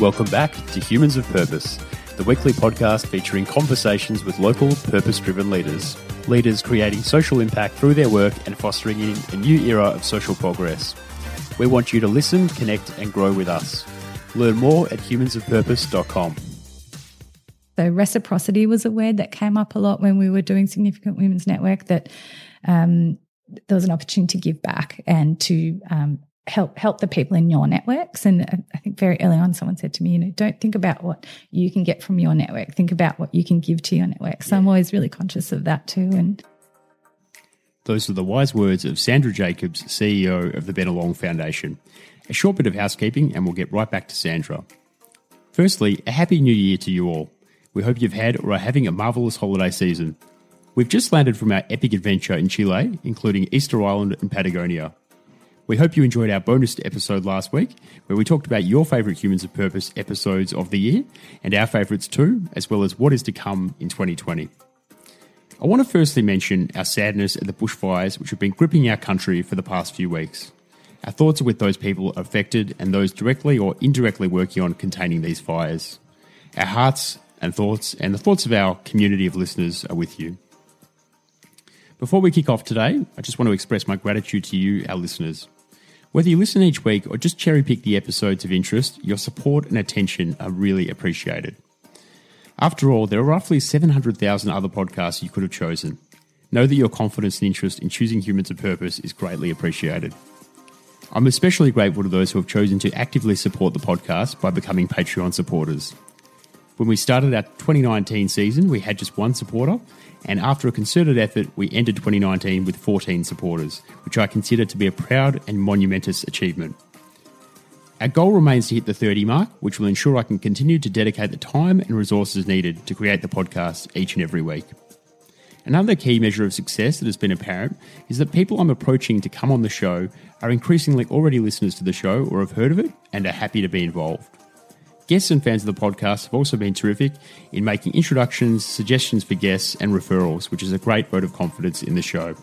Welcome 0.00 0.30
back 0.30 0.52
to 0.68 0.80
Humans 0.80 1.18
of 1.18 1.26
Purpose, 1.28 1.76
the 2.16 2.24
weekly 2.24 2.52
podcast 2.52 3.06
featuring 3.06 3.44
conversations 3.44 4.24
with 4.24 4.38
local 4.38 4.74
purpose 4.76 5.20
driven 5.20 5.50
leaders. 5.50 5.94
Leaders 6.26 6.62
creating 6.62 7.02
social 7.02 7.38
impact 7.38 7.74
through 7.74 7.92
their 7.92 8.08
work 8.08 8.32
and 8.46 8.56
fostering 8.56 8.98
in 8.98 9.14
a 9.32 9.36
new 9.36 9.60
era 9.60 9.84
of 9.84 10.02
social 10.02 10.34
progress. 10.34 10.94
We 11.58 11.66
want 11.66 11.92
you 11.92 12.00
to 12.00 12.08
listen, 12.08 12.48
connect, 12.48 12.96
and 12.96 13.12
grow 13.12 13.30
with 13.30 13.46
us. 13.46 13.84
Learn 14.34 14.56
more 14.56 14.86
at 14.86 15.00
humansofpurpose.com. 15.00 16.36
So 17.78 17.88
reciprocity 17.90 18.64
was 18.64 18.86
a 18.86 18.90
word 18.90 19.18
that 19.18 19.32
came 19.32 19.58
up 19.58 19.74
a 19.74 19.78
lot 19.78 20.00
when 20.00 20.16
we 20.16 20.30
were 20.30 20.40
doing 20.40 20.66
Significant 20.66 21.18
Women's 21.18 21.46
Network. 21.46 21.84
That 21.88 22.08
um, 22.66 23.18
there 23.68 23.74
was 23.74 23.84
an 23.84 23.90
opportunity 23.90 24.38
to 24.38 24.42
give 24.42 24.62
back 24.62 25.02
and 25.06 25.38
to 25.42 25.78
um, 25.90 26.20
help 26.46 26.76
help 26.78 27.00
the 27.00 27.06
people 27.06 27.36
in 27.36 27.50
your 27.50 27.66
networks. 27.66 28.26
And 28.26 28.64
I 28.74 28.78
think 28.78 28.98
very 28.98 29.18
early 29.20 29.36
on, 29.36 29.54
someone 29.54 29.76
said 29.76 29.94
to 29.94 30.02
me, 30.02 30.10
you 30.10 30.18
know, 30.18 30.30
don't 30.34 30.60
think 30.60 30.74
about 30.74 31.04
what 31.04 31.26
you 31.50 31.70
can 31.70 31.84
get 31.84 32.02
from 32.02 32.18
your 32.18 32.34
network. 32.34 32.74
Think 32.74 32.92
about 32.92 33.18
what 33.18 33.34
you 33.34 33.44
can 33.44 33.60
give 33.60 33.82
to 33.82 33.96
your 33.96 34.06
network. 34.06 34.42
So 34.42 34.54
yeah. 34.54 34.58
I'm 34.58 34.68
always 34.68 34.92
really 34.92 35.08
conscious 35.08 35.52
of 35.52 35.64
that 35.64 35.86
too. 35.86 36.10
And 36.12 36.42
those 37.84 38.10
are 38.10 38.14
the 38.14 38.24
wise 38.24 38.54
words 38.54 38.84
of 38.84 38.98
Sandra 38.98 39.32
Jacobs, 39.32 39.82
CEO 39.84 40.54
of 40.56 40.66
the 40.66 40.72
Bennelong 40.72 41.16
Foundation. 41.16 41.78
A 42.28 42.32
short 42.32 42.56
bit 42.56 42.66
of 42.66 42.74
housekeeping, 42.74 43.34
and 43.34 43.44
we'll 43.44 43.54
get 43.54 43.72
right 43.72 43.90
back 43.90 44.08
to 44.08 44.14
Sandra. 44.14 44.64
Firstly, 45.52 46.00
a 46.06 46.12
happy 46.12 46.40
new 46.40 46.54
year 46.54 46.76
to 46.78 46.90
you 46.90 47.08
all. 47.08 47.30
We 47.74 47.82
hope 47.82 48.00
you've 48.00 48.12
had 48.12 48.38
or 48.38 48.52
are 48.52 48.58
having 48.58 48.86
a 48.86 48.92
marvellous 48.92 49.36
holiday 49.36 49.70
season. 49.70 50.16
We've 50.74 50.88
just 50.88 51.12
landed 51.12 51.36
from 51.36 51.50
our 51.50 51.64
epic 51.70 51.92
adventure 51.92 52.34
in 52.34 52.48
Chile, 52.48 52.98
including 53.02 53.48
Easter 53.50 53.82
Island 53.82 54.16
and 54.20 54.30
Patagonia. 54.30 54.94
We 55.70 55.76
hope 55.76 55.96
you 55.96 56.02
enjoyed 56.02 56.30
our 56.30 56.40
bonus 56.40 56.80
episode 56.84 57.24
last 57.24 57.52
week, 57.52 57.76
where 58.06 58.16
we 58.16 58.24
talked 58.24 58.44
about 58.44 58.64
your 58.64 58.84
favourite 58.84 59.22
Humans 59.22 59.44
of 59.44 59.54
Purpose 59.54 59.92
episodes 59.96 60.52
of 60.52 60.70
the 60.70 60.80
year 60.80 61.04
and 61.44 61.54
our 61.54 61.68
favourites 61.68 62.08
too, 62.08 62.42
as 62.54 62.68
well 62.68 62.82
as 62.82 62.98
what 62.98 63.12
is 63.12 63.22
to 63.22 63.30
come 63.30 63.76
in 63.78 63.88
2020. 63.88 64.48
I 65.62 65.66
want 65.68 65.80
to 65.80 65.88
firstly 65.88 66.22
mention 66.22 66.72
our 66.74 66.84
sadness 66.84 67.36
at 67.36 67.46
the 67.46 67.52
bushfires 67.52 68.18
which 68.18 68.30
have 68.30 68.40
been 68.40 68.50
gripping 68.50 68.90
our 68.90 68.96
country 68.96 69.42
for 69.42 69.54
the 69.54 69.62
past 69.62 69.94
few 69.94 70.10
weeks. 70.10 70.50
Our 71.04 71.12
thoughts 71.12 71.40
are 71.40 71.44
with 71.44 71.60
those 71.60 71.76
people 71.76 72.10
affected 72.16 72.74
and 72.80 72.92
those 72.92 73.12
directly 73.12 73.56
or 73.56 73.76
indirectly 73.80 74.26
working 74.26 74.64
on 74.64 74.74
containing 74.74 75.22
these 75.22 75.38
fires. 75.38 76.00
Our 76.56 76.66
hearts 76.66 77.16
and 77.40 77.54
thoughts, 77.54 77.94
and 77.94 78.12
the 78.12 78.18
thoughts 78.18 78.44
of 78.44 78.52
our 78.52 78.74
community 78.84 79.24
of 79.24 79.36
listeners 79.36 79.84
are 79.84 79.94
with 79.94 80.18
you. 80.18 80.36
Before 82.00 82.20
we 82.20 82.32
kick 82.32 82.48
off 82.48 82.64
today, 82.64 83.06
I 83.16 83.20
just 83.20 83.38
want 83.38 83.46
to 83.46 83.52
express 83.52 83.86
my 83.86 83.94
gratitude 83.94 84.42
to 84.44 84.56
you, 84.56 84.84
our 84.88 84.96
listeners. 84.96 85.46
Whether 86.12 86.28
you 86.28 86.38
listen 86.38 86.62
each 86.62 86.84
week 86.84 87.06
or 87.08 87.16
just 87.16 87.38
cherry 87.38 87.62
pick 87.62 87.82
the 87.82 87.96
episodes 87.96 88.44
of 88.44 88.50
interest, 88.50 88.98
your 89.04 89.16
support 89.16 89.66
and 89.66 89.78
attention 89.78 90.36
are 90.40 90.50
really 90.50 90.88
appreciated. 90.88 91.54
After 92.58 92.90
all, 92.90 93.06
there 93.06 93.20
are 93.20 93.24
roughly 93.24 93.60
700,000 93.60 94.50
other 94.50 94.68
podcasts 94.68 95.22
you 95.22 95.30
could 95.30 95.44
have 95.44 95.52
chosen. 95.52 95.98
Know 96.50 96.66
that 96.66 96.74
your 96.74 96.88
confidence 96.88 97.38
and 97.38 97.46
interest 97.46 97.78
in 97.78 97.90
choosing 97.90 98.20
humans 98.20 98.50
of 98.50 98.56
purpose 98.56 98.98
is 98.98 99.12
greatly 99.12 99.50
appreciated. 99.50 100.12
I'm 101.12 101.28
especially 101.28 101.70
grateful 101.70 102.02
to 102.02 102.08
those 102.08 102.32
who 102.32 102.40
have 102.40 102.48
chosen 102.48 102.80
to 102.80 102.92
actively 102.92 103.36
support 103.36 103.72
the 103.72 103.80
podcast 103.80 104.40
by 104.40 104.50
becoming 104.50 104.88
Patreon 104.88 105.32
supporters. 105.32 105.94
When 106.80 106.88
we 106.88 106.96
started 106.96 107.34
our 107.34 107.42
2019 107.42 108.30
season, 108.30 108.70
we 108.70 108.80
had 108.80 108.96
just 108.96 109.18
one 109.18 109.34
supporter, 109.34 109.78
and 110.24 110.40
after 110.40 110.66
a 110.66 110.72
concerted 110.72 111.18
effort, 111.18 111.46
we 111.54 111.68
ended 111.72 111.96
2019 111.96 112.64
with 112.64 112.74
14 112.74 113.22
supporters, 113.22 113.82
which 114.06 114.16
I 114.16 114.26
consider 114.26 114.64
to 114.64 114.78
be 114.78 114.86
a 114.86 114.90
proud 114.90 115.42
and 115.46 115.60
monumentous 115.60 116.22
achievement. 116.24 116.74
Our 118.00 118.08
goal 118.08 118.32
remains 118.32 118.68
to 118.68 118.76
hit 118.76 118.86
the 118.86 118.94
30 118.94 119.26
mark, 119.26 119.50
which 119.60 119.78
will 119.78 119.88
ensure 119.88 120.16
I 120.16 120.22
can 120.22 120.38
continue 120.38 120.78
to 120.78 120.88
dedicate 120.88 121.32
the 121.32 121.36
time 121.36 121.80
and 121.80 121.90
resources 121.90 122.46
needed 122.48 122.86
to 122.86 122.94
create 122.94 123.20
the 123.20 123.28
podcast 123.28 123.94
each 123.94 124.14
and 124.14 124.22
every 124.22 124.40
week. 124.40 124.64
Another 125.66 125.94
key 125.94 126.18
measure 126.18 126.46
of 126.46 126.54
success 126.54 126.98
that 127.00 127.04
has 127.04 127.18
been 127.18 127.30
apparent 127.30 127.76
is 128.08 128.16
that 128.16 128.32
people 128.32 128.58
I'm 128.58 128.70
approaching 128.70 129.20
to 129.20 129.28
come 129.28 129.52
on 129.52 129.60
the 129.60 129.68
show 129.68 130.08
are 130.40 130.50
increasingly 130.50 131.04
already 131.10 131.40
listeners 131.40 131.74
to 131.74 131.84
the 131.84 131.92
show 131.92 132.24
or 132.24 132.40
have 132.40 132.52
heard 132.52 132.72
of 132.72 132.78
it 132.78 132.90
and 133.12 133.26
are 133.26 133.32
happy 133.32 133.60
to 133.60 133.68
be 133.68 133.84
involved. 133.84 134.39
Guests 135.10 135.32
and 135.32 135.42
fans 135.42 135.66
of 135.66 135.74
the 135.74 135.80
podcast 135.80 136.26
have 136.26 136.34
also 136.34 136.56
been 136.56 136.72
terrific 136.72 137.10
in 137.50 137.64
making 137.64 137.94
introductions, 137.94 138.64
suggestions 138.64 139.24
for 139.24 139.34
guests, 139.34 139.74
and 139.80 139.92
referrals, 139.92 140.52
which 140.52 140.62
is 140.62 140.70
a 140.70 140.78
great 140.78 141.08
vote 141.08 141.24
of 141.24 141.32
confidence 141.32 141.82
in 141.82 141.96
the 141.96 142.00
show. 142.00 142.36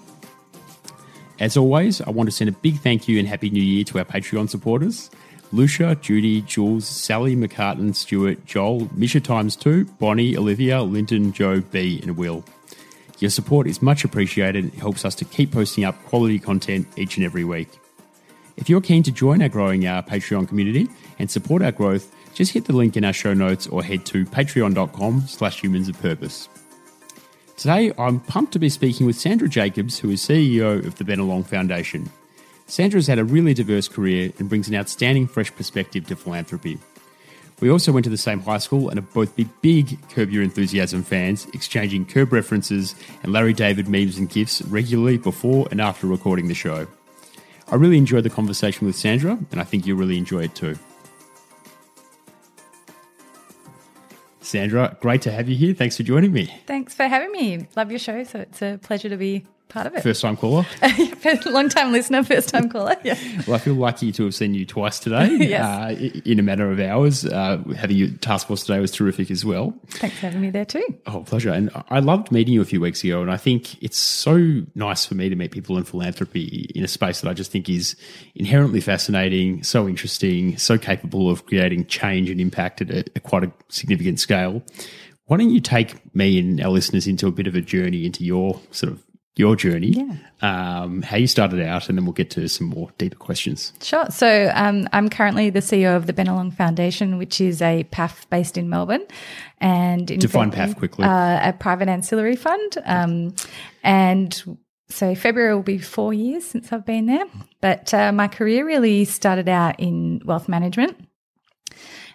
As 1.40 1.56
always, 1.56 2.02
I 2.02 2.10
want 2.10 2.28
to 2.28 2.36
send 2.36 2.50
a 2.50 2.52
big 2.52 2.78
thank 2.80 3.08
you 3.08 3.20
and 3.20 3.26
Happy 3.26 3.50
New 3.50 3.64
Year 3.64 3.86
to 3.86 4.00
our 4.00 4.04
Patreon 4.04 4.50
supporters 4.50 5.10
Lusha, 5.54 5.96
Judy, 6.02 6.42
Jules, 6.42 6.86
Sally, 6.86 7.38
Macartan, 7.38 7.94
Stuart, 7.94 8.46
Joel, 8.46 8.90
Misha 8.94 9.22
times 9.22 9.56
two, 9.56 9.86
Bonny, 9.86 10.36
Olivia, 10.36 10.84
Lyndon, 10.84 11.32
Jo, 11.32 11.62
Bee, 11.62 12.02
and 12.02 12.18
Will. 12.18 12.44
Your 13.20 13.32
support 13.32 13.68
is 13.68 13.82
much 13.82 14.04
appreciated 14.04 14.66
and 14.66 14.74
helps 14.74 15.06
us 15.06 15.16
to 15.16 15.24
keep 15.24 15.54
posting 15.54 15.86
up 15.86 15.96
quality 16.04 16.38
content 16.38 16.86
each 16.98 17.16
and 17.16 17.26
every 17.26 17.46
week. 17.46 17.70
If 18.58 18.70
you're 18.70 18.82
keen 18.82 19.04
to 19.04 19.12
join 19.12 19.42
our 19.42 19.48
growing 19.48 19.88
our 19.88 20.00
uh, 20.00 20.02
Patreon 20.02 20.50
community 20.50 20.90
and 21.18 21.32
support 21.32 21.62
our 21.62 21.72
growth, 21.72 22.12
just 22.38 22.54
hit 22.54 22.66
the 22.66 22.74
link 22.74 22.96
in 22.96 23.04
our 23.04 23.14
show 23.14 23.34
notes 23.34 23.66
or 23.66 23.84
head 23.84 24.06
to 24.06 24.24
patreon.com 24.24 25.22
slash 25.22 25.60
humans 25.60 25.90
of 25.90 26.00
purpose. 26.00 26.48
Today, 27.58 27.92
I'm 27.98 28.20
pumped 28.20 28.54
to 28.54 28.60
be 28.60 28.70
speaking 28.70 29.08
with 29.08 29.16
Sandra 29.16 29.50
Jacobs, 29.50 29.98
who 29.98 30.12
is 30.12 30.22
CEO 30.22 30.86
of 30.86 31.00
the 31.00 31.04
Bennelong 31.04 31.44
Foundation. 31.44 32.12
Sandra 32.68 33.00
has 33.00 33.08
had 33.08 33.18
a 33.18 33.24
really 33.24 33.56
diverse 33.56 33.88
career 33.88 34.32
and 34.38 34.50
brings 34.50 34.70
an 34.70 34.76
outstanding 34.76 35.28
fresh 35.28 35.52
perspective 35.56 36.06
to 36.08 36.16
philanthropy. 36.16 36.78
We 37.60 37.72
also 37.72 37.92
went 37.92 38.04
to 38.04 38.12
the 38.12 38.18
same 38.18 38.42
high 38.42 38.60
school 38.60 38.90
and 38.90 39.00
are 39.00 39.02
both 39.02 39.36
big, 39.36 39.50
big 39.62 39.98
Curb 40.10 40.30
Your 40.30 40.44
Enthusiasm 40.44 41.02
fans, 41.02 41.48
exchanging 41.56 42.06
Curb 42.06 42.32
references 42.32 42.94
and 43.24 43.34
Larry 43.34 43.54
David 43.54 43.88
memes 43.88 44.20
and 44.20 44.30
gifs 44.30 44.62
regularly 44.62 45.18
before 45.18 45.68
and 45.72 45.82
after 45.82 46.06
recording 46.06 46.50
the 46.50 46.54
show. 46.54 46.86
I 47.72 47.76
really 47.78 47.98
enjoyed 47.98 48.26
the 48.26 48.30
conversation 48.30 48.86
with 48.86 48.96
Sandra, 48.96 49.40
and 49.50 49.60
I 49.60 49.64
think 49.64 49.88
you'll 49.88 49.98
really 49.98 50.20
enjoy 50.20 50.44
it 50.44 50.54
too. 50.54 50.78
Sandra, 54.48 54.98
great 55.02 55.22
to 55.24 55.32
have 55.32 55.50
you 55.50 55.56
here. 55.56 55.74
Thanks 55.74 55.98
for 55.98 56.04
joining 56.04 56.32
me. 56.32 56.54
Thanks 56.66 56.94
for 56.94 57.04
having 57.04 57.32
me. 57.32 57.68
Love 57.76 57.92
your 57.92 58.00
show, 58.00 58.24
so 58.24 58.40
it's 58.40 58.62
a 58.62 58.80
pleasure 58.82 59.10
to 59.10 59.18
be 59.18 59.46
part 59.70 59.88
of 59.88 59.96
it. 59.96 60.04
First 60.04 60.22
time 60.22 60.38
caller? 60.38 60.66
Long 61.46 61.70
time 61.70 61.92
listener, 61.92 62.24
first 62.24 62.50
time 62.50 62.70
caller. 62.70 62.96
Yeah. 63.04 63.18
Well, 63.46 63.56
I 63.56 63.60
feel 63.60 63.74
lucky 63.76 64.12
to 64.14 64.24
have 64.26 64.36
seen 64.36 64.54
you 64.54 64.66
twice 64.66 65.00
today 65.00 65.28
yes. 65.50 65.64
uh, 65.64 66.20
in 66.26 66.40
a 66.40 66.42
matter 66.42 66.72
of 66.72 66.80
hours. 66.80 67.26
Uh, 67.26 67.58
having 67.76 67.98
you 67.98 68.12
task 68.18 68.48
force 68.48 68.64
today 68.64 68.80
was 68.80 68.92
terrific 68.92 69.32
as 69.32 69.44
well. 69.44 69.74
Thanks 69.88 70.16
for 70.18 70.28
having 70.28 70.42
me 70.42 70.50
there 70.50 70.66
too. 70.66 70.86
Oh, 71.06 71.22
pleasure. 71.24 71.52
And 71.52 71.70
I 71.90 72.00
loved 72.00 72.32
meeting 72.32 72.54
you 72.54 72.62
a 72.62 72.66
few 72.66 72.82
weeks 72.82 73.04
ago. 73.04 73.22
And 73.22 73.32
I 73.32 73.38
think 73.38 73.82
it's 73.82 73.98
so 73.98 74.62
nice 74.76 75.06
for 75.06 75.16
me 75.16 75.30
to 75.30 75.36
meet 75.36 75.52
people 75.52 75.78
in 75.78 75.84
philanthropy 75.84 76.72
in 76.76 76.84
a 76.84 76.88
space 76.88 77.22
that 77.22 77.30
I 77.30 77.34
just 77.34 77.52
think 77.52 77.70
is 77.70 77.96
inherently 78.36 78.82
fascinating, 78.82 79.64
so 79.64 79.88
interesting, 79.88 80.58
so 80.58 80.78
capable 80.78 81.30
of 81.30 81.46
creating 81.46 81.86
change 81.88 82.30
and 82.30 82.40
impact 82.40 82.82
at 82.82 82.90
a, 82.90 83.06
a 83.16 83.20
quite 83.20 83.44
a 83.44 83.52
significant 83.70 84.20
scale. 84.20 84.64
Why 85.26 85.36
don't 85.36 85.50
you 85.50 85.60
take 85.60 86.16
me 86.16 86.40
and 86.40 86.62
our 86.62 86.70
listeners 86.70 87.06
into 87.06 87.28
a 87.28 87.32
bit 87.32 87.48
of 87.48 87.56
a 87.56 87.60
journey 87.62 88.06
into 88.06 88.24
your 88.24 88.62
sort 88.72 88.94
of 88.94 89.04
your 89.38 89.56
journey, 89.56 89.94
yeah. 90.42 90.82
um, 90.82 91.02
how 91.02 91.18
you 91.18 91.28
started 91.28 91.62
out, 91.62 91.90
and 91.90 91.98
then 91.98 92.06
we'll 92.06 92.14
get 92.14 92.30
to 92.32 92.48
some 92.48 92.68
more 92.68 92.90
deeper 92.98 93.16
questions. 93.16 93.74
Sure. 93.82 94.06
So 94.10 94.52
um, 94.54 94.88
I'm 94.94 95.10
currently 95.10 95.50
the 95.50 95.60
CEO 95.60 95.96
of 95.96 96.08
the 96.08 96.14
Bennelong 96.14 96.54
Foundation, 96.54 97.18
which 97.18 97.40
is 97.42 97.62
a 97.62 97.84
PAF 97.92 98.30
based 98.30 98.58
in 98.58 98.70
Melbourne. 98.70 99.06
And 99.60 100.08
define 100.08 100.52
PAF 100.52 100.76
quickly. 100.76 101.06
Uh, 101.06 101.50
a 101.50 101.54
private 101.54 101.90
ancillary 101.90 102.36
fund. 102.36 102.78
Um, 102.86 103.36
and 103.84 104.58
so 104.90 105.16
February 105.16 105.54
will 105.54 105.64
be 105.64 105.80
four 105.80 106.14
years 106.14 106.46
since 106.46 106.72
I've 106.72 106.86
been 106.86 107.06
there. 107.06 107.26
But 107.62 107.94
uh, 107.94 108.12
my 108.12 108.28
career 108.28 108.66
really 108.66 109.06
started 109.06 109.50
out 109.50 109.80
in 109.80 110.22
wealth 110.26 110.48
management. 110.48 110.98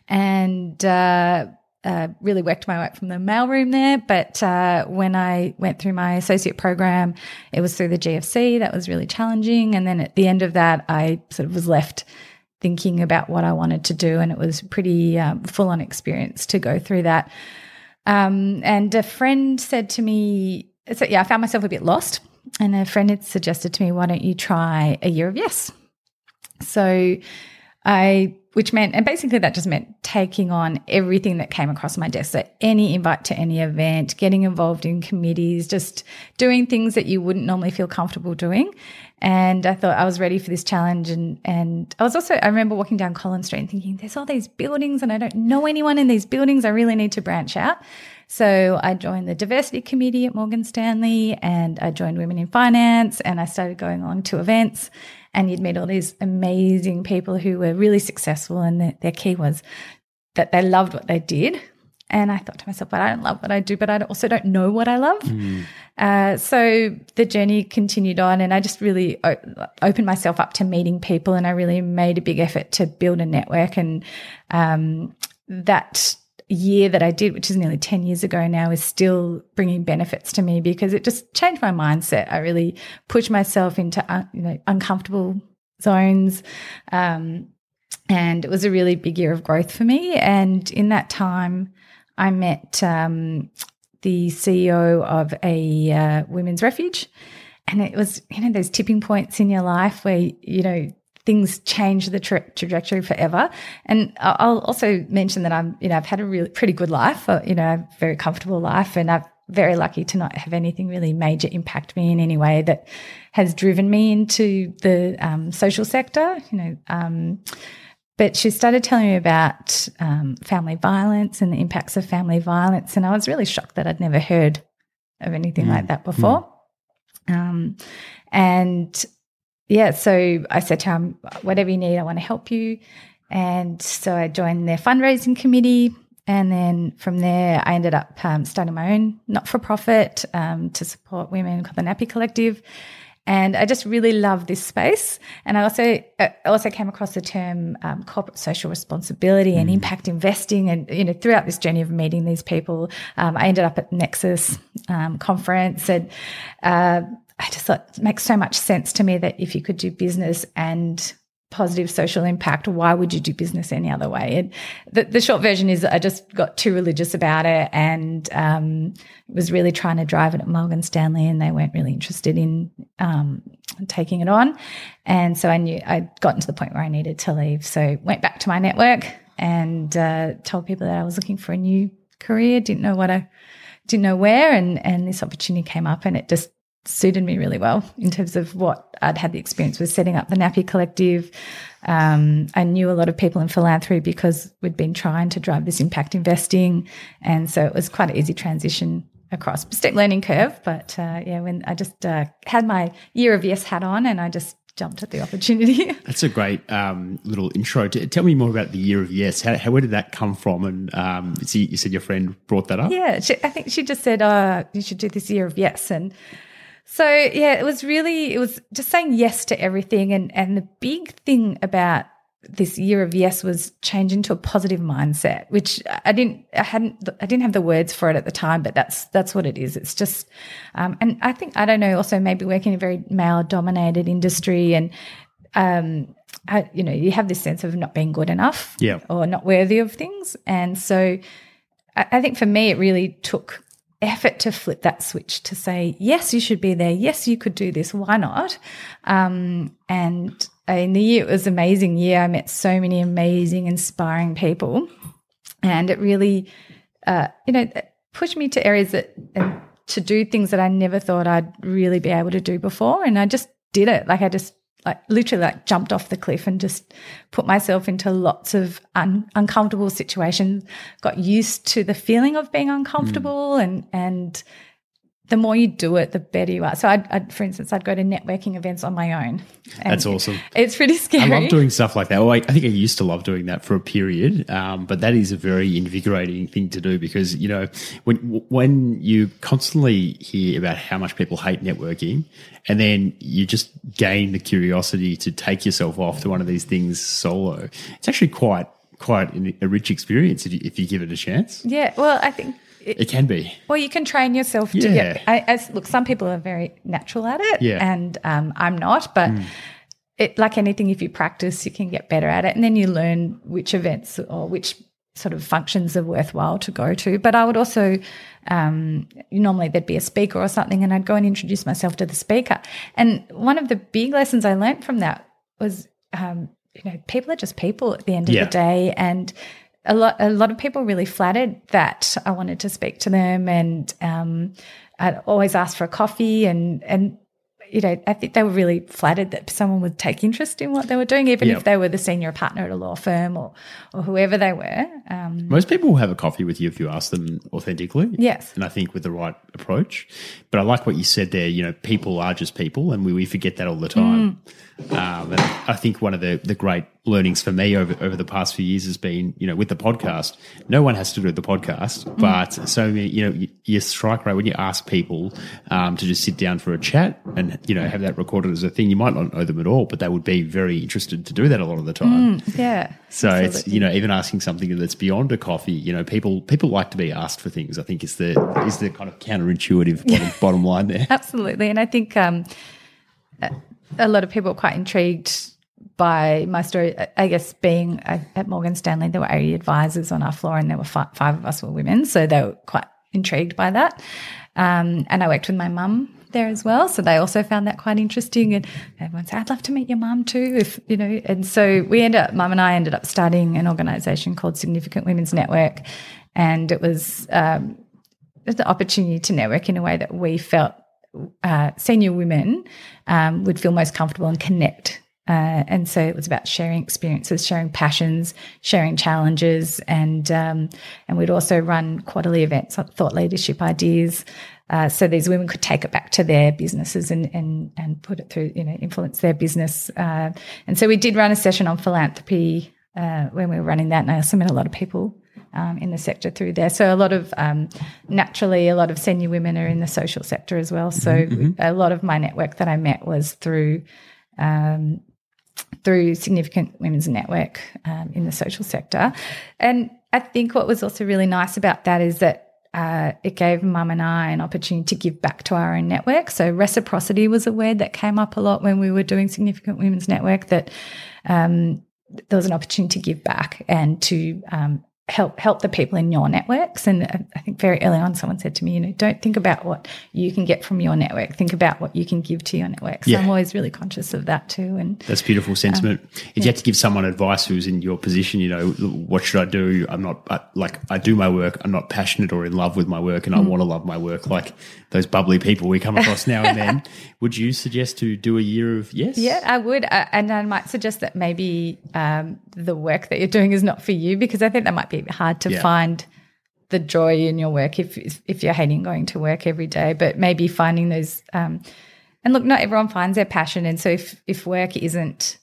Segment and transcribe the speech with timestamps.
[0.08, 1.46] And uh,
[1.84, 3.98] uh, really worked my way from the mailroom there.
[3.98, 7.14] But uh, when I went through my associate program,
[7.52, 8.60] it was through the GFC.
[8.60, 9.74] That was really challenging.
[9.74, 12.04] And then at the end of that, I sort of was left
[12.60, 14.20] thinking about what I wanted to do.
[14.20, 17.30] And it was pretty um, full on experience to go through that.
[18.06, 22.20] Um, and a friend said to me, so yeah, I found myself a bit lost.
[22.60, 25.72] And a friend had suggested to me, why don't you try a year of yes?
[26.60, 27.16] So
[27.84, 32.08] I which meant, and basically that just meant taking on everything that came across my
[32.08, 32.32] desk.
[32.32, 36.04] So any invite to any event, getting involved in committees, just
[36.36, 38.74] doing things that you wouldn't normally feel comfortable doing.
[39.22, 41.08] And I thought I was ready for this challenge.
[41.08, 44.26] And, and I was also, I remember walking down Collins Street and thinking, there's all
[44.26, 46.64] these buildings and I don't know anyone in these buildings.
[46.64, 47.78] I really need to branch out.
[48.26, 53.20] So I joined the diversity committee at Morgan Stanley and I joined Women in Finance
[53.20, 54.90] and I started going along to events
[55.34, 59.34] and you'd meet all these amazing people who were really successful and their, their key
[59.34, 59.62] was
[60.34, 61.60] that they loved what they did
[62.12, 64.28] and I thought to myself, but I don't love what I do, but I also
[64.28, 65.22] don't know what I love.
[65.22, 65.64] Mm.
[65.96, 70.64] Uh, so the journey continued on, and I just really o- opened myself up to
[70.64, 73.78] meeting people, and I really made a big effort to build a network.
[73.78, 74.04] And
[74.50, 75.16] um,
[75.48, 76.16] that
[76.54, 80.32] year that I did, which is nearly 10 years ago now, is still bringing benefits
[80.32, 82.32] to me because it just changed my mindset.
[82.32, 82.76] I really
[83.08, 85.40] pushed myself into uh, you know uncomfortable
[85.80, 86.42] zones.
[86.90, 87.48] Um,
[88.08, 90.14] and it was a really big year of growth for me.
[90.14, 91.72] And in that time,
[92.18, 93.50] I met um,
[94.02, 97.08] the CEO of a uh, women's refuge.
[97.68, 100.92] And it was, you know, those tipping points in your life where, you know,
[101.24, 103.48] things change the tra- trajectory forever.
[103.86, 107.28] And I'll also mention that I'm, you know, I've had a really pretty good life,
[107.28, 110.88] uh, you know, a very comfortable life, and I'm very lucky to not have anything
[110.88, 112.88] really major impact me in any way that
[113.32, 116.38] has driven me into the um, social sector.
[116.50, 117.40] You know, um,
[118.18, 122.96] but she started telling me about um, family violence and the impacts of family violence.
[122.96, 124.62] And I was really shocked that I'd never heard
[125.20, 125.70] of anything mm.
[125.70, 126.48] like that before.
[127.28, 127.34] Mm.
[127.34, 127.76] Um,
[128.30, 129.04] and
[129.68, 132.78] yeah, so I said to him, whatever you need, I want to help you.
[133.30, 135.94] And so I joined their fundraising committee.
[136.26, 140.70] And then from there, I ended up um, starting my own not for profit um,
[140.70, 142.62] to support women called the Nappy Collective.
[143.24, 145.20] And I just really love this space.
[145.44, 149.74] And I also I also came across the term um, corporate social responsibility and mm.
[149.74, 150.68] impact investing.
[150.68, 153.92] And you know, throughout this journey of meeting these people, um, I ended up at
[153.92, 154.58] Nexus
[154.88, 156.10] um, conference, and
[156.64, 157.02] uh,
[157.42, 159.90] I just thought it makes so much sense to me that if you could do
[159.90, 161.12] business and
[161.50, 164.38] positive social impact, why would you do business any other way?
[164.38, 164.52] And
[164.92, 168.94] the, the short version is I just got too religious about it and um,
[169.28, 172.70] was really trying to drive it at Morgan Stanley, and they weren't really interested in
[173.00, 173.42] um,
[173.88, 174.56] taking it on.
[175.04, 177.66] And so I knew I'd gotten to the point where I needed to leave.
[177.66, 179.04] So went back to my network
[179.36, 181.90] and uh, told people that I was looking for a new
[182.20, 182.60] career.
[182.60, 183.28] Didn't know what I
[183.88, 186.50] didn't know where, and and this opportunity came up, and it just
[186.84, 190.28] suited me really well in terms of what I'd had the experience with setting up
[190.28, 191.30] the Nappy Collective.
[191.86, 195.64] Um, I knew a lot of people in philanthropy because we'd been trying to drive
[195.64, 196.88] this impact investing.
[197.22, 199.66] And so it was quite an easy transition across.
[199.74, 203.62] Steep learning curve, but uh, yeah, when I just uh, had my year of yes
[203.62, 205.92] hat on and I just jumped at the opportunity.
[206.04, 207.88] That's a great um, little intro.
[207.88, 209.42] Tell me more about the year of yes.
[209.42, 210.64] How, how where did that come from?
[210.64, 212.90] And um, you said your friend brought that up.
[212.90, 215.90] Yeah, she, I think she just said, "Oh, you should do this year of yes."
[215.90, 216.14] And
[216.84, 220.68] so yeah, it was really it was just saying yes to everything and and the
[220.80, 222.06] big thing about
[222.48, 227.08] this year of yes was changing to a positive mindset, which I didn't, I hadn't,
[227.20, 229.58] I didn't have the words for it at the time, but that's that's what it
[229.58, 229.76] is.
[229.76, 230.28] It's just,
[230.74, 231.96] um, and I think I don't know.
[231.96, 234.90] Also, maybe working in a very male-dominated industry, and
[235.54, 236.14] um,
[236.48, 239.44] I, you know, you have this sense of not being good enough, yeah, or not
[239.44, 241.18] worthy of things, and so
[241.96, 243.62] I, I think for me, it really took
[244.02, 246.90] effort to flip that switch to say, yes, you should be there.
[246.90, 247.94] Yes, you could do this.
[247.94, 248.58] Why not?
[249.04, 252.20] Um, and in the year, it was amazing year.
[252.20, 254.88] I met so many amazing, inspiring people.
[255.62, 256.50] And it really,
[257.06, 257.70] uh, you know,
[258.12, 262.00] pushed me to areas that, and to do things that I never thought I'd really
[262.00, 263.04] be able to do before.
[263.04, 264.06] And I just did it.
[264.06, 266.92] Like I just like literally like jumped off the cliff and just
[267.30, 270.64] put myself into lots of un- uncomfortable situations
[271.00, 273.62] got used to the feeling of being uncomfortable mm.
[273.62, 274.42] and and
[275.32, 276.76] the more you do it, the better you are.
[276.76, 279.40] So, I'd, I'd, for instance, I'd go to networking events on my own.
[279.82, 280.38] That's awesome.
[280.54, 281.32] It's pretty scary.
[281.32, 282.18] I love doing stuff like that.
[282.18, 285.00] Well, I, I think I used to love doing that for a period, um, but
[285.00, 287.66] that is a very invigorating thing to do because you know
[288.04, 288.16] when
[288.50, 292.24] when you constantly hear about how much people hate networking,
[292.68, 296.64] and then you just gain the curiosity to take yourself off to one of these
[296.64, 297.70] things solo.
[297.94, 298.66] It's actually quite
[298.98, 301.64] quite a rich experience if you, if you give it a chance.
[301.64, 301.94] Yeah.
[301.96, 303.52] Well, I think it, it, can be.
[303.68, 305.14] Well, you can train yourself to yeah.
[305.14, 305.22] get.
[305.26, 307.78] I, as look, some people are very natural at it, yeah.
[307.80, 309.14] and um, I'm not.
[309.14, 309.44] But mm.
[310.18, 312.86] it, like anything, if you practice, you can get better at it, and then you
[312.86, 314.76] learn which events or which
[315.14, 317.18] sort of functions are worthwhile to go to.
[317.18, 317.98] But I would also
[318.48, 322.06] um, normally there'd be a speaker or something, and I'd go and introduce myself to
[322.06, 322.60] the speaker.
[322.96, 325.88] And one of the big lessons I learned from that was.
[326.14, 328.44] Um, you know, people are just people at the end of yeah.
[328.44, 329.30] the day, and
[329.84, 333.48] a lot a lot of people really flattered that I wanted to speak to them,
[333.48, 334.52] and um,
[334.98, 337.18] I'd always ask for a coffee, and and
[337.72, 340.88] you know, I think they were really flattered that someone would take interest in what
[340.88, 341.56] they were doing, even Yep.
[341.56, 343.54] if they were the senior partner at a law firm or,
[343.94, 344.86] or whoever they were.
[345.08, 348.10] Um, Most people will have a coffee with you if you ask them authentically.
[348.18, 348.52] Yes.
[348.54, 350.06] And I think with the right approach.
[350.50, 351.48] But I like what you said there.
[351.48, 354.42] You know, people are just people, and we, we forget that all the time.
[354.90, 358.24] Um, and I think one of the, the great learnings for me over, over the
[358.24, 360.36] past few years has been, you know, with the podcast,
[360.68, 364.34] no one has to do the podcast, but so, you know, you, you strike right
[364.34, 365.32] when you ask people
[365.72, 368.62] um, to just sit down for a chat and, you know, have that recorded as
[368.62, 368.88] a thing.
[368.88, 371.48] You might not know them at all, but they would be very interested to do
[371.48, 372.40] that a lot of the time.
[372.54, 372.92] yeah.
[373.08, 375.72] So it's you know even asking something that's beyond a coffee.
[375.72, 377.78] You know people people like to be asked for things.
[377.78, 378.30] I think is the
[378.66, 381.06] is the kind of counterintuitive bottom, bottom line there.
[381.10, 381.68] Absolutely.
[381.68, 382.44] And I think um,
[383.98, 385.51] a lot of people are quite intrigued
[386.02, 386.96] by my story.
[387.16, 390.76] I- guess being at Morgan Stanley, there were 80 advisors on our floor and there
[390.76, 392.06] were five, five of us were women.
[392.06, 394.02] So they were quite intrigued by that.
[394.56, 396.88] Um, and I worked with my mum there as well.
[396.88, 398.52] So they also found that quite interesting.
[398.52, 398.66] And
[398.98, 400.56] everyone said, I'd love to meet your mum too.
[400.58, 403.68] If, you know, and so we ended up, mum and I ended up starting an
[403.68, 405.82] organization called Significant Women's Network.
[406.34, 407.78] And it was, um,
[408.46, 410.74] an opportunity to network in a way that we felt
[411.44, 412.64] uh, senior women
[413.06, 415.01] um, would feel most comfortable and connect.
[415.28, 420.68] Uh, and so it was about sharing experiences, sharing passions, sharing challenges, and um,
[421.06, 424.24] and we'd also run quarterly events, on thought leadership ideas,
[424.72, 428.18] uh, so these women could take it back to their businesses and and and put
[428.18, 429.90] it through, you know, influence their business.
[429.90, 430.32] Uh,
[430.66, 434.00] and so we did run a session on philanthropy uh, when we were running that,
[434.00, 435.14] and I also met a lot of people
[435.52, 436.70] um, in the sector through there.
[436.70, 437.68] So a lot of um,
[438.08, 440.90] naturally, a lot of senior women are in the social sector as well.
[440.90, 443.82] So a lot of my network that I met was through
[444.38, 445.00] um,
[445.84, 449.12] through significant women's network um, in the social sector.
[449.58, 453.62] And I think what was also really nice about that is that uh, it gave
[453.62, 456.30] mum and I an opportunity to give back to our own network.
[456.30, 459.78] So reciprocity was a word that came up a lot when we were doing significant
[459.78, 460.46] women's network.
[460.46, 460.70] That
[461.26, 461.82] um,
[462.28, 466.10] there was an opportunity to give back and to um, help help the people in
[466.10, 466.86] your networks.
[466.86, 469.36] And uh, I think very early on, someone said to me, you know, don't think
[469.36, 471.36] about what you can get from your network.
[471.36, 473.04] Think about what you can give to your network.
[473.04, 473.20] So Yeah.
[473.20, 474.76] I'm always really conscious of that too.
[474.76, 476.00] And That's beautiful sentiment.
[476.34, 479.42] if you had to give someone advice who's in your position, you know, what should
[479.46, 479.84] I do?
[479.88, 481.58] I'm not I, like I do my work.
[481.62, 483.98] I'm not passionate or in love with my work, and I want to love my
[483.98, 484.26] work.
[484.28, 484.54] Like
[484.90, 486.82] those bubbly people we come across now and then.
[487.20, 489.16] Would you suggest to do a year of yes?
[489.16, 489.84] Yeah, I would.
[489.84, 493.80] Uh, and I might suggest that maybe um, the work that you're doing is not
[493.80, 495.62] for you because I think that might be hard to Yeah.
[495.62, 496.04] find
[496.70, 499.92] the joy in your work if if you're hating going to work every day.
[499.92, 501.22] But maybe finding those.
[501.32, 501.60] Um,
[502.24, 505.38] and look, not everyone finds their passion, and so if if work isn't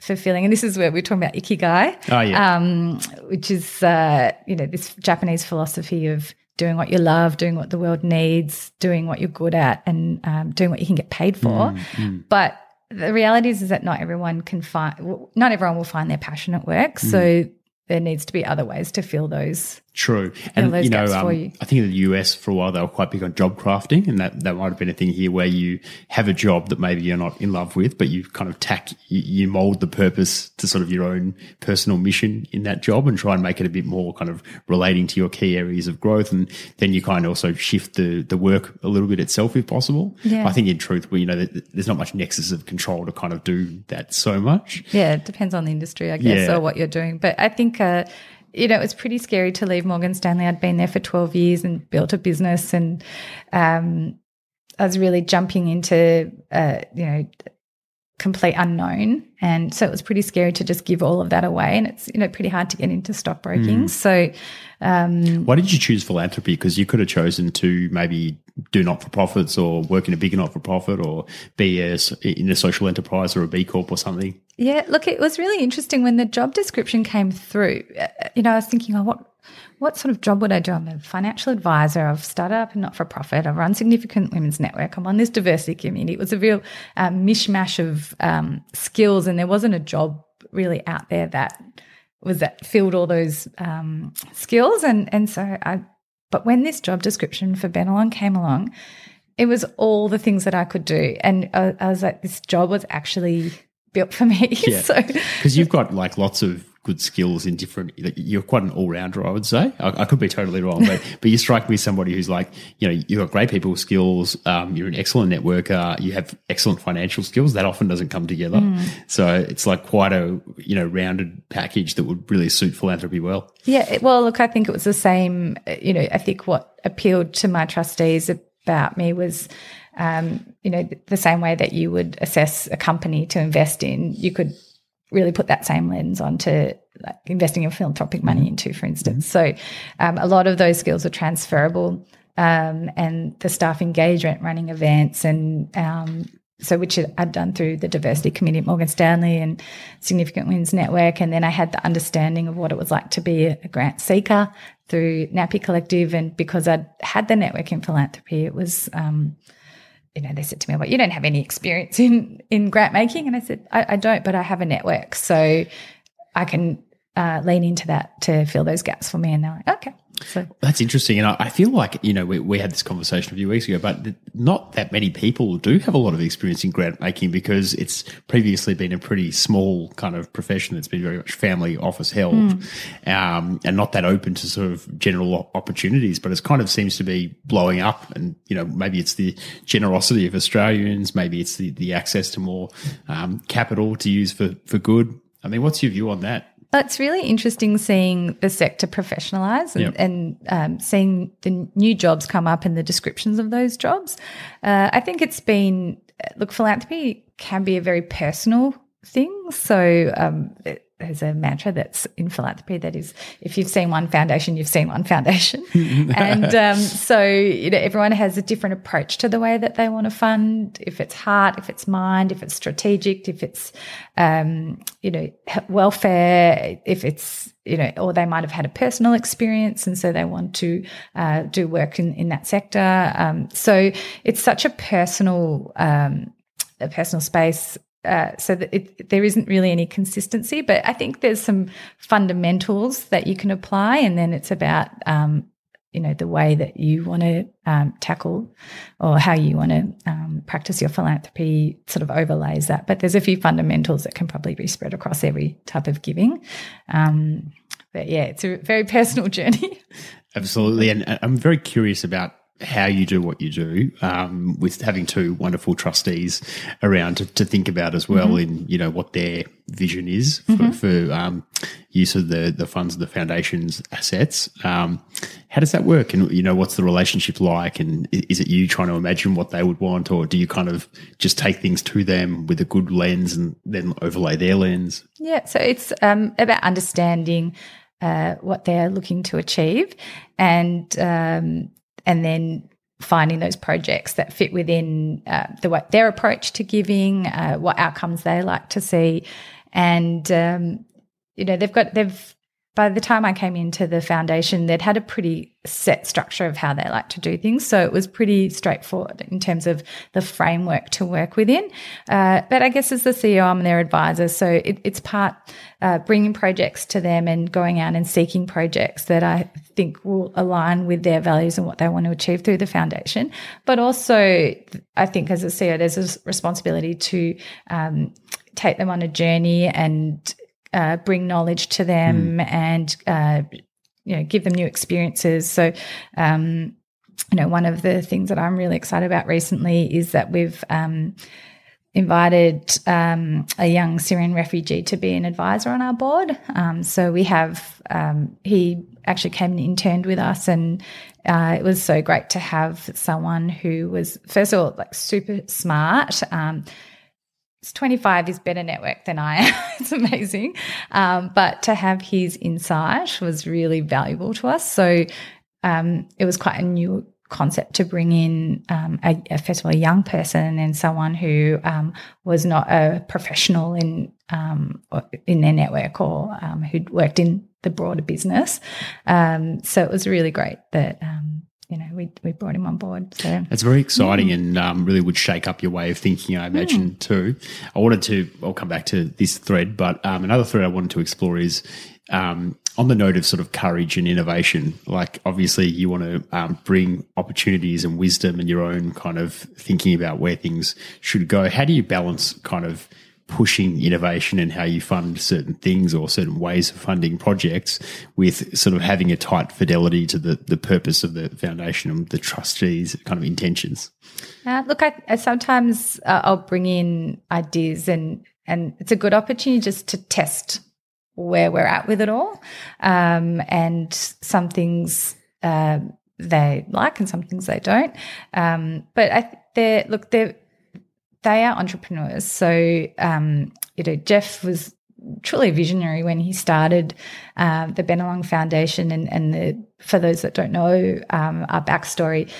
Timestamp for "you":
4.46-4.56, 6.90-6.98, 10.80-10.86, 20.84-20.88, 21.32-21.50, 25.46-25.80, 28.08-28.24, 29.08-29.20, 29.20-29.48, 36.92-37.02, 41.20-41.26, 48.52-48.68, 56.94-57.06, 62.08-62.20, 65.72-65.78, 66.78-66.86, 78.36-78.42, 111.30-111.36, 112.78-112.88, 116.00-116.12, 120.56-120.74, 125.82-125.92, 130.62-130.70, 131.72-131.90, 134.14-134.32, 160.20-160.28, 160.88-160.98, 172.02-172.12, 188.46-188.56, 217.24-217.70, 225.02-225.10, 227.64-227.76, 243.26-243.36, 245.92-246.00, 246.78-247.04, 249.34-249.56, 262.86-263.06, 263.40-263.50, 268.68-268.78, 276.30-276.42, 278.48-278.68, 280.36-280.46, 301.36-301.44, 334.04-334.16, 337.30-337.36, 381.70-381.78, 395.66-395.88, 401.72-401.82, 404.64-404.80, 433.76-433.84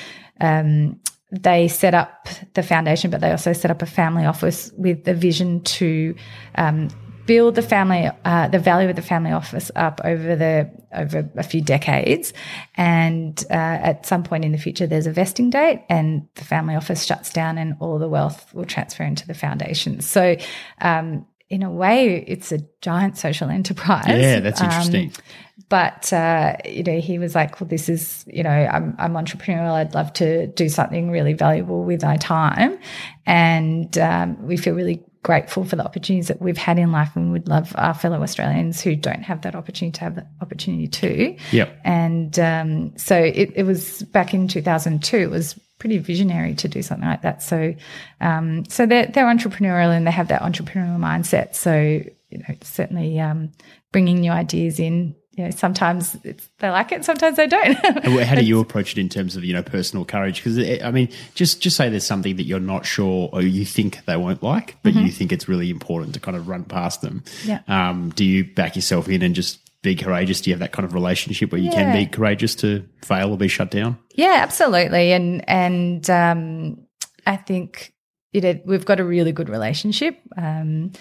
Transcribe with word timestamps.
Um, 0.41 1.01
they 1.33 1.69
set 1.69 1.95
up 1.95 2.29
the 2.55 2.63
foundation, 2.63 3.11
but 3.11 3.21
they 3.21 3.31
also 3.31 3.53
set 3.53 3.71
up 3.71 3.83
a 3.83 3.87
family 3.87 4.25
office 4.25 4.73
with 4.77 5.05
the 5.05 5.15
vision 5.15 5.63
to 5.63 6.15
um, 6.57 6.89
build 7.31 7.55
the 7.55 7.63
family, 7.63 8.11
uh, 8.25 8.49
the 8.49 8.59
value 8.59 8.89
of 8.89 8.97
the 8.97 9.03
family 9.03 9.31
office 9.31 9.71
up 9.77 10.01
over 10.03 10.35
the 10.35 10.69
over 10.93 11.31
a 11.37 11.45
few 11.45 11.63
decades, 11.63 12.33
and 12.75 13.45
uh, 13.51 13.55
at 13.55 14.05
some 14.05 14.25
point 14.25 14.45
in 14.45 14.51
the 14.51 14.59
future, 14.59 14.85
there's 14.85 15.07
a 15.07 15.13
vesting 15.13 15.49
date, 15.49 15.85
and 15.89 16.27
the 16.35 16.43
family 16.43 16.75
office 16.75 17.05
shuts 17.05 17.33
down, 17.33 17.57
and 17.57 17.77
all 17.79 18.01
the 18.01 18.09
wealth 18.09 18.53
will 18.53 18.65
transfer 18.65 19.05
into 19.05 19.29
the 19.29 19.35
foundation. 19.35 20.01
So. 20.01 20.37
Um, 20.81 21.25
in 21.49 21.65
a 21.65 21.71
way, 21.71 22.25
it's 22.29 22.53
a 22.53 22.61
giant 22.81 23.19
social 23.19 23.51
enterprise. 23.51 24.07
Yeah, 24.07 24.39
that's 24.39 24.61
interesting. 24.61 25.07
Um, 25.09 25.67
but 25.69 26.13
uh, 26.13 26.57
you 26.65 26.85
know, 26.85 27.01
he 27.01 27.19
was 27.19 27.35
like, 27.35 27.61
"Well, 27.61 27.67
this 27.67 27.89
is 27.89 28.25
you 28.29 28.45
know, 28.45 28.51
I'm 28.51 28.95
I'm 29.01 29.15
entrepreneurial. 29.15 29.73
I'd 29.73 29.93
love 29.93 30.13
to 30.15 30.47
do 30.47 30.69
something 30.69 31.11
really 31.11 31.33
valuable 31.33 31.83
with 31.83 32.05
my 32.05 32.19
time," 32.19 32.79
and 33.27 33.99
um, 33.99 34.47
we 34.47 34.57
feel 34.57 34.75
really 34.75 35.03
grateful 35.23 35.65
for 35.65 35.77
the 35.77 35.85
opportunities 35.85 36.29
that 36.29 36.41
we've 36.41 36.57
had 36.57 36.79
in 36.79 36.93
life 36.93 37.15
and 37.15 37.33
would 37.33 37.47
love 37.47 37.73
our 37.77 37.93
fellow 37.93 38.23
Australians 38.23 38.81
who 38.81 38.97
don't 38.97 39.23
have 39.23 39.43
that 39.43 39.55
opportunity 39.55 39.93
to 39.93 40.01
have 40.01 40.15
that 40.15 40.29
opportunity 40.41 40.89
too. 40.89 41.37
Yep. 41.53 41.81
And 41.85 42.39
um, 42.39 42.97
so 42.97 43.17
it, 43.17 43.53
it, 43.55 43.65
was 43.65 44.03
back 44.05 44.33
in 44.33 44.49
2002, 44.49 45.17
it 45.17 45.31
was 45.31 45.59
pretty 45.79 45.99
visionary 45.99 46.55
to 46.55 46.69
do 46.69 46.83
something 46.83 47.09
like 47.09 47.23
that. 47.23 47.43
So, 47.43 47.75
um, 48.21 48.65
so 48.67 48.87
they're, 48.87 49.07
they're 49.07 49.27
entrepreneurial 49.27 49.95
and 49.95 50.07
they 50.07 50.11
have 50.11 50.29
that 50.29 50.41
entrepreneurial 50.41 50.99
mindset. 50.99 51.55
So, 51.55 52.03
you 52.31 52.39
know, 52.39 52.55
certainly 52.63 53.21
um, 53.21 53.53
bringing 53.93 54.21
new 54.21 54.31
ideas 54.31 54.81
in 54.81 55.15
you 55.41 55.47
know, 55.47 55.51
sometimes 55.53 56.19
they 56.59 56.69
like 56.69 56.93
it, 56.93 57.03
sometimes 57.03 57.39
they 57.39 57.47
don't. 57.47 57.73
How 58.27 58.35
do 58.35 58.45
you 58.45 58.61
approach 58.61 58.93
it 58.93 59.01
in 59.01 59.09
terms 59.09 59.37
of 59.37 59.45
you 59.45 59.55
know 59.55 59.63
personal 59.63 60.05
courage? 60.05 60.37
Because 60.37 60.59
eh, 60.59 60.81
I 60.85 60.91
mean, 60.91 61.09
just 61.35 61.63
just 61.63 61.79
say 61.79 61.89
there's 61.89 62.05
something 62.05 62.37
that 62.37 62.43
you're 62.43 62.61
not 62.61 62.85
sure 62.85 63.31
or 63.33 63.41
you 63.41 63.65
think 63.65 64.05
they 64.05 64.19
won't 64.19 64.43
like, 64.43 64.77
but 64.83 64.93
mm-hmm. 64.93 65.07
you 65.07 65.11
think 65.11 65.33
it's 65.33 65.49
really 65.49 65.71
important 65.71 66.13
to 66.13 66.21
kind 66.21 66.37
of 66.37 66.47
run 66.47 66.65
past 66.65 67.01
them. 67.01 67.25
Yeah. 67.47 67.61
Um, 67.69 68.11
do 68.11 68.23
you 68.23 68.45
back 68.45 68.77
yourself 68.77 69.09
in 69.09 69.23
and 69.23 69.35
just 69.35 69.61
be 69.81 69.97
courageous? 69.97 70.43
Do 70.43 70.51
you 70.51 70.55
have 70.55 70.61
that 70.61 70.73
kind 70.73 70.85
of 70.85 70.93
relationship 70.93 71.53
where 71.53 71.61
you 71.61 71.71
yeah. 71.71 71.77
can 71.77 71.97
be 71.97 72.05
courageous 72.05 72.55
to 72.57 72.87
fail 73.03 73.31
or 73.31 73.39
be 73.39 73.49
shut 73.49 73.71
down? 73.71 73.97
Yeah, 74.15 74.41
absolutely. 74.43 75.13
And 75.13 75.49
and 75.49 76.11
um, 76.11 76.87
I 77.27 77.37
think 77.37 77.95
you 78.33 78.43
know 78.43 78.61
we've 78.67 78.85
got 78.85 79.01
a 79.01 79.05
really 79.05 79.33
good 79.33 79.49
relationship. 79.49 80.21
Um, 80.37 80.93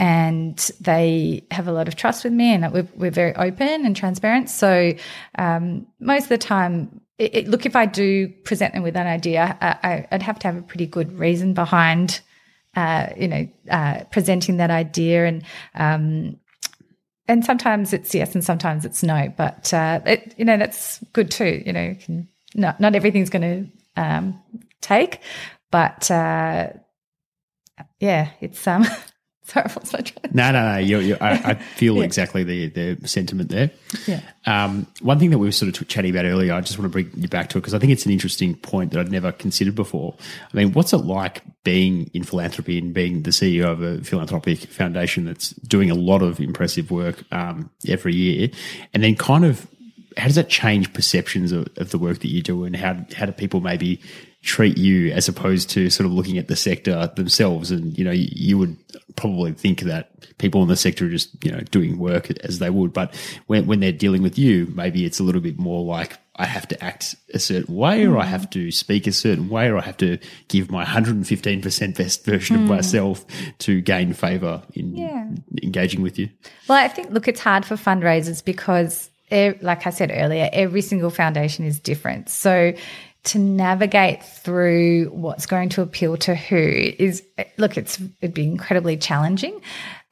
and 0.00 0.56
they 0.80 1.44
have 1.50 1.68
a 1.68 1.72
lot 1.72 1.86
of 1.86 1.94
trust 1.94 2.24
with 2.24 2.32
me 2.32 2.54
and 2.54 2.72
we're, 2.72 2.88
we're 2.94 3.10
very 3.10 3.36
open 3.36 3.84
and 3.84 3.94
transparent. 3.94 4.48
So 4.48 4.94
um, 5.36 5.86
most 6.00 6.22
of 6.22 6.28
the 6.30 6.38
time, 6.38 7.02
it, 7.18 7.36
it, 7.36 7.48
look, 7.48 7.66
if 7.66 7.76
I 7.76 7.84
do 7.84 8.28
present 8.44 8.72
them 8.72 8.82
with 8.82 8.96
an 8.96 9.06
idea, 9.06 9.58
I, 9.60 10.06
would 10.10 10.22
have 10.22 10.38
to 10.38 10.48
have 10.48 10.56
a 10.56 10.62
pretty 10.62 10.86
good 10.86 11.18
reason 11.18 11.52
behind, 11.52 12.22
uh, 12.76 13.08
you 13.14 13.28
know, 13.28 13.46
uh, 13.70 14.04
presenting 14.10 14.56
that 14.56 14.70
idea 14.70 15.26
and. 15.26 15.44
Um, 15.74 16.40
and 17.28 17.44
sometimes 17.44 17.92
it's 17.92 18.12
yes, 18.12 18.34
and 18.34 18.44
sometimes 18.44 18.84
it's 18.84 19.04
no. 19.04 19.32
But 19.36 19.72
uh, 19.72 20.00
it, 20.04 20.34
you 20.36 20.44
know 20.44 20.56
that's 20.56 20.98
good 21.12 21.30
too. 21.30 21.62
You 21.64 21.72
know, 21.72 21.94
can, 21.94 22.28
not 22.56 22.80
not 22.80 22.96
everything's 22.96 23.30
going 23.30 23.70
to 23.96 24.02
um, 24.02 24.42
take, 24.80 25.20
but 25.70 26.10
uh, 26.10 26.70
yeah, 28.00 28.30
it's 28.40 28.66
um, 28.66 28.84
Sorry, 29.50 29.68
what 29.70 29.82
was 29.92 30.12
No, 30.32 30.52
no, 30.52 30.74
no. 30.74 30.78
You're, 30.78 31.00
you're, 31.00 31.20
I, 31.20 31.32
I, 31.32 31.54
feel 31.54 31.96
yeah. 31.96 32.04
exactly 32.04 32.44
the, 32.44 32.68
the 32.68 33.08
sentiment 33.08 33.50
there. 33.50 33.72
Yeah. 34.06 34.20
Um, 34.46 34.86
one 35.00 35.18
thing 35.18 35.30
that 35.30 35.38
we 35.38 35.48
were 35.48 35.52
sort 35.52 35.76
of 35.76 35.88
chatting 35.88 36.12
about 36.12 36.24
earlier, 36.24 36.54
I 36.54 36.60
just 36.60 36.78
want 36.78 36.84
to 36.84 36.92
bring 36.92 37.10
you 37.20 37.26
back 37.26 37.48
to 37.50 37.58
it 37.58 37.62
because 37.62 37.74
I 37.74 37.80
think 37.80 37.90
it's 37.90 38.06
an 38.06 38.12
interesting 38.12 38.54
point 38.54 38.92
that 38.92 39.00
I'd 39.00 39.10
never 39.10 39.32
considered 39.32 39.74
before. 39.74 40.14
I 40.54 40.56
mean, 40.56 40.72
what's 40.72 40.92
it 40.92 40.98
like 40.98 41.42
being 41.64 42.12
in 42.14 42.22
philanthropy 42.22 42.78
and 42.78 42.94
being 42.94 43.24
the 43.24 43.30
CEO 43.30 43.64
of 43.64 43.82
a 43.82 44.04
philanthropic 44.04 44.60
foundation 44.60 45.24
that's 45.24 45.50
doing 45.50 45.90
a 45.90 45.96
lot 45.96 46.22
of 46.22 46.38
impressive 46.38 46.92
work 46.92 47.24
um, 47.32 47.70
every 47.88 48.14
year, 48.14 48.50
and 48.94 49.02
then 49.02 49.16
kind 49.16 49.44
of 49.44 49.66
how 50.16 50.26
does 50.26 50.36
that 50.36 50.48
change 50.48 50.92
perceptions 50.92 51.50
of, 51.50 51.68
of 51.76 51.90
the 51.90 51.98
work 51.98 52.20
that 52.20 52.28
you 52.28 52.40
do, 52.40 52.62
and 52.62 52.76
how 52.76 53.04
how 53.16 53.26
do 53.26 53.32
people 53.32 53.60
maybe 53.60 54.00
treat 54.42 54.78
you 54.78 55.12
as 55.12 55.28
opposed 55.28 55.68
to 55.70 55.90
sort 55.90 56.06
of 56.06 56.12
looking 56.12 56.38
at 56.38 56.48
the 56.48 56.56
sector 56.56 57.10
themselves. 57.14 57.70
And, 57.70 57.96
you 57.96 58.04
know, 58.04 58.10
you, 58.10 58.28
you, 58.30 58.58
would 58.58 58.76
probably 59.16 59.52
think 59.52 59.82
that 59.82 60.10
people 60.38 60.62
in 60.62 60.68
the 60.68 60.76
sector 60.76 61.06
are 61.06 61.10
just, 61.10 61.44
you 61.44 61.52
know, 61.52 61.60
doing 61.70 61.98
work 61.98 62.30
as 62.42 62.58
they 62.58 62.70
would. 62.70 62.92
But 62.92 63.14
when, 63.48 63.66
when 63.66 63.80
they're 63.80 63.92
dealing 63.92 64.22
with 64.22 64.38
you, 64.38 64.72
maybe 64.74 65.04
it's 65.04 65.20
a 65.20 65.24
little 65.24 65.42
bit 65.42 65.58
more 65.58 65.84
like 65.84 66.16
I 66.36 66.46
have 66.46 66.66
to 66.68 66.82
act 66.82 67.16
a 67.34 67.38
certain 67.38 67.74
way 67.74 68.06
or 68.06 68.16
I 68.16 68.24
have 68.24 68.48
to 68.50 68.70
speak 68.70 69.06
a 69.06 69.12
certain 69.12 69.50
way 69.50 69.68
or 69.68 69.76
I 69.76 69.82
have 69.82 69.98
to 69.98 70.16
give 70.48 70.70
my 70.70 70.86
115% 70.86 71.96
best 71.98 72.24
version 72.24 72.56
mm. 72.56 72.60
of 72.60 72.66
hmm. 72.66 72.74
myself 72.74 73.26
to 73.58 73.82
gain 73.82 74.14
favor 74.14 74.62
in 74.72 74.96
yeah. 74.96 75.28
engaging 75.62 76.00
with 76.00 76.18
you. 76.18 76.30
Well, 76.66 76.82
I 76.82 76.88
think, 76.88 77.10
look, 77.10 77.28
it's 77.28 77.40
hard 77.40 77.66
for 77.66 77.74
fundraisers 77.74 78.42
because, 78.42 79.10
like 79.30 79.86
I 79.86 79.90
said 79.90 80.10
earlier, 80.14 80.48
every 80.50 80.80
single 80.80 81.10
foundation 81.10 81.66
is 81.66 81.78
different. 81.78 82.30
So, 82.30 82.72
to 83.22 83.38
navigate 83.38 84.22
through 84.22 85.06
what's 85.06 85.46
going 85.46 85.68
to 85.70 85.82
appeal 85.82 86.16
to 86.16 86.34
who 86.34 86.56
is 86.56 87.22
look 87.58 87.76
it's 87.76 88.00
it'd 88.20 88.34
be 88.34 88.44
incredibly 88.44 88.96
challenging. 88.96 89.60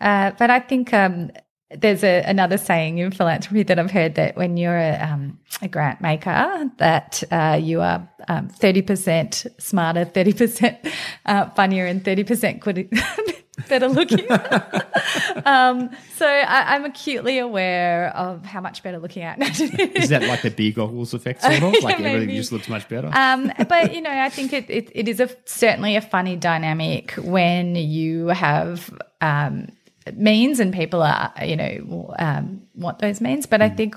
Uh, 0.01 0.31
but 0.39 0.49
i 0.51 0.61
think 0.61 0.95
um, 0.95 1.31
there's 1.71 2.03
a, 2.03 2.23
another 2.23 2.57
saying 2.57 2.99
in 2.99 3.11
philanthropy 3.11 3.63
that 3.65 3.79
I've 3.79 3.91
heard 3.91 4.15
that 4.15 4.37
when 4.37 4.57
you're 4.57 4.79
a, 4.79 4.99
um, 5.01 5.39
a 5.61 5.69
grant 5.69 6.01
maker, 6.01 6.71
that 6.79 7.23
uh, 7.31 7.59
you 7.63 7.81
are 7.83 8.09
um, 8.27 8.49
30% 8.49 9.61
smarter, 9.61 10.05
30% 10.07 10.93
uh, 11.27 11.51
funnier, 11.51 11.85
and 11.85 12.03
30% 12.03 12.61
good, 12.61 12.91
better 13.69 13.89
looking. 13.89 14.31
um, 15.45 15.91
so 16.17 16.27
I, 16.27 16.77
am 16.77 16.85
acutely 16.85 17.39
aware 17.39 18.09
of 18.17 18.45
how 18.45 18.61
much 18.61 18.83
better 18.83 18.99
looking 18.99 19.23
at. 19.23 19.39
Is 19.61 20.09
that 20.11 20.23
like 20.23 20.43
the 20.43 20.51
beer 20.51 20.73
goggles 20.73 21.15
effect, 21.15 21.43
sort 21.43 21.55
of? 21.55 21.75
Like 21.83 21.99
yeah, 21.99 22.09
everything 22.09 22.37
just 22.37 22.53
looks 22.53 22.69
much 22.69 22.89
better? 22.89 23.11
Um, 23.13 23.53
but, 23.69 23.95
you 23.95 24.01
know, 24.01 24.11
I 24.11 24.29
think 24.29 24.53
it, 24.53 24.69
it, 24.69 24.91
it 24.95 25.09
is 25.09 25.21
a 25.21 25.31
certainly 25.45 25.97
a 25.97 26.01
funny 26.01 26.37
dynamic 26.37 27.13
when 27.13 27.77
you 27.77 28.29
have 28.29 28.93
um, 29.21 29.69
means 30.15 30.61
and 30.61 30.73
people 30.73 31.03
are, 31.03 31.33
you 31.43 31.57
know, 31.57 32.15
um, 32.19 32.63
want 32.75 32.99
those 32.99 33.21
means. 33.21 33.47
But 33.47 33.61
mm. 33.61 33.65
I 33.65 33.69
think 33.71 33.97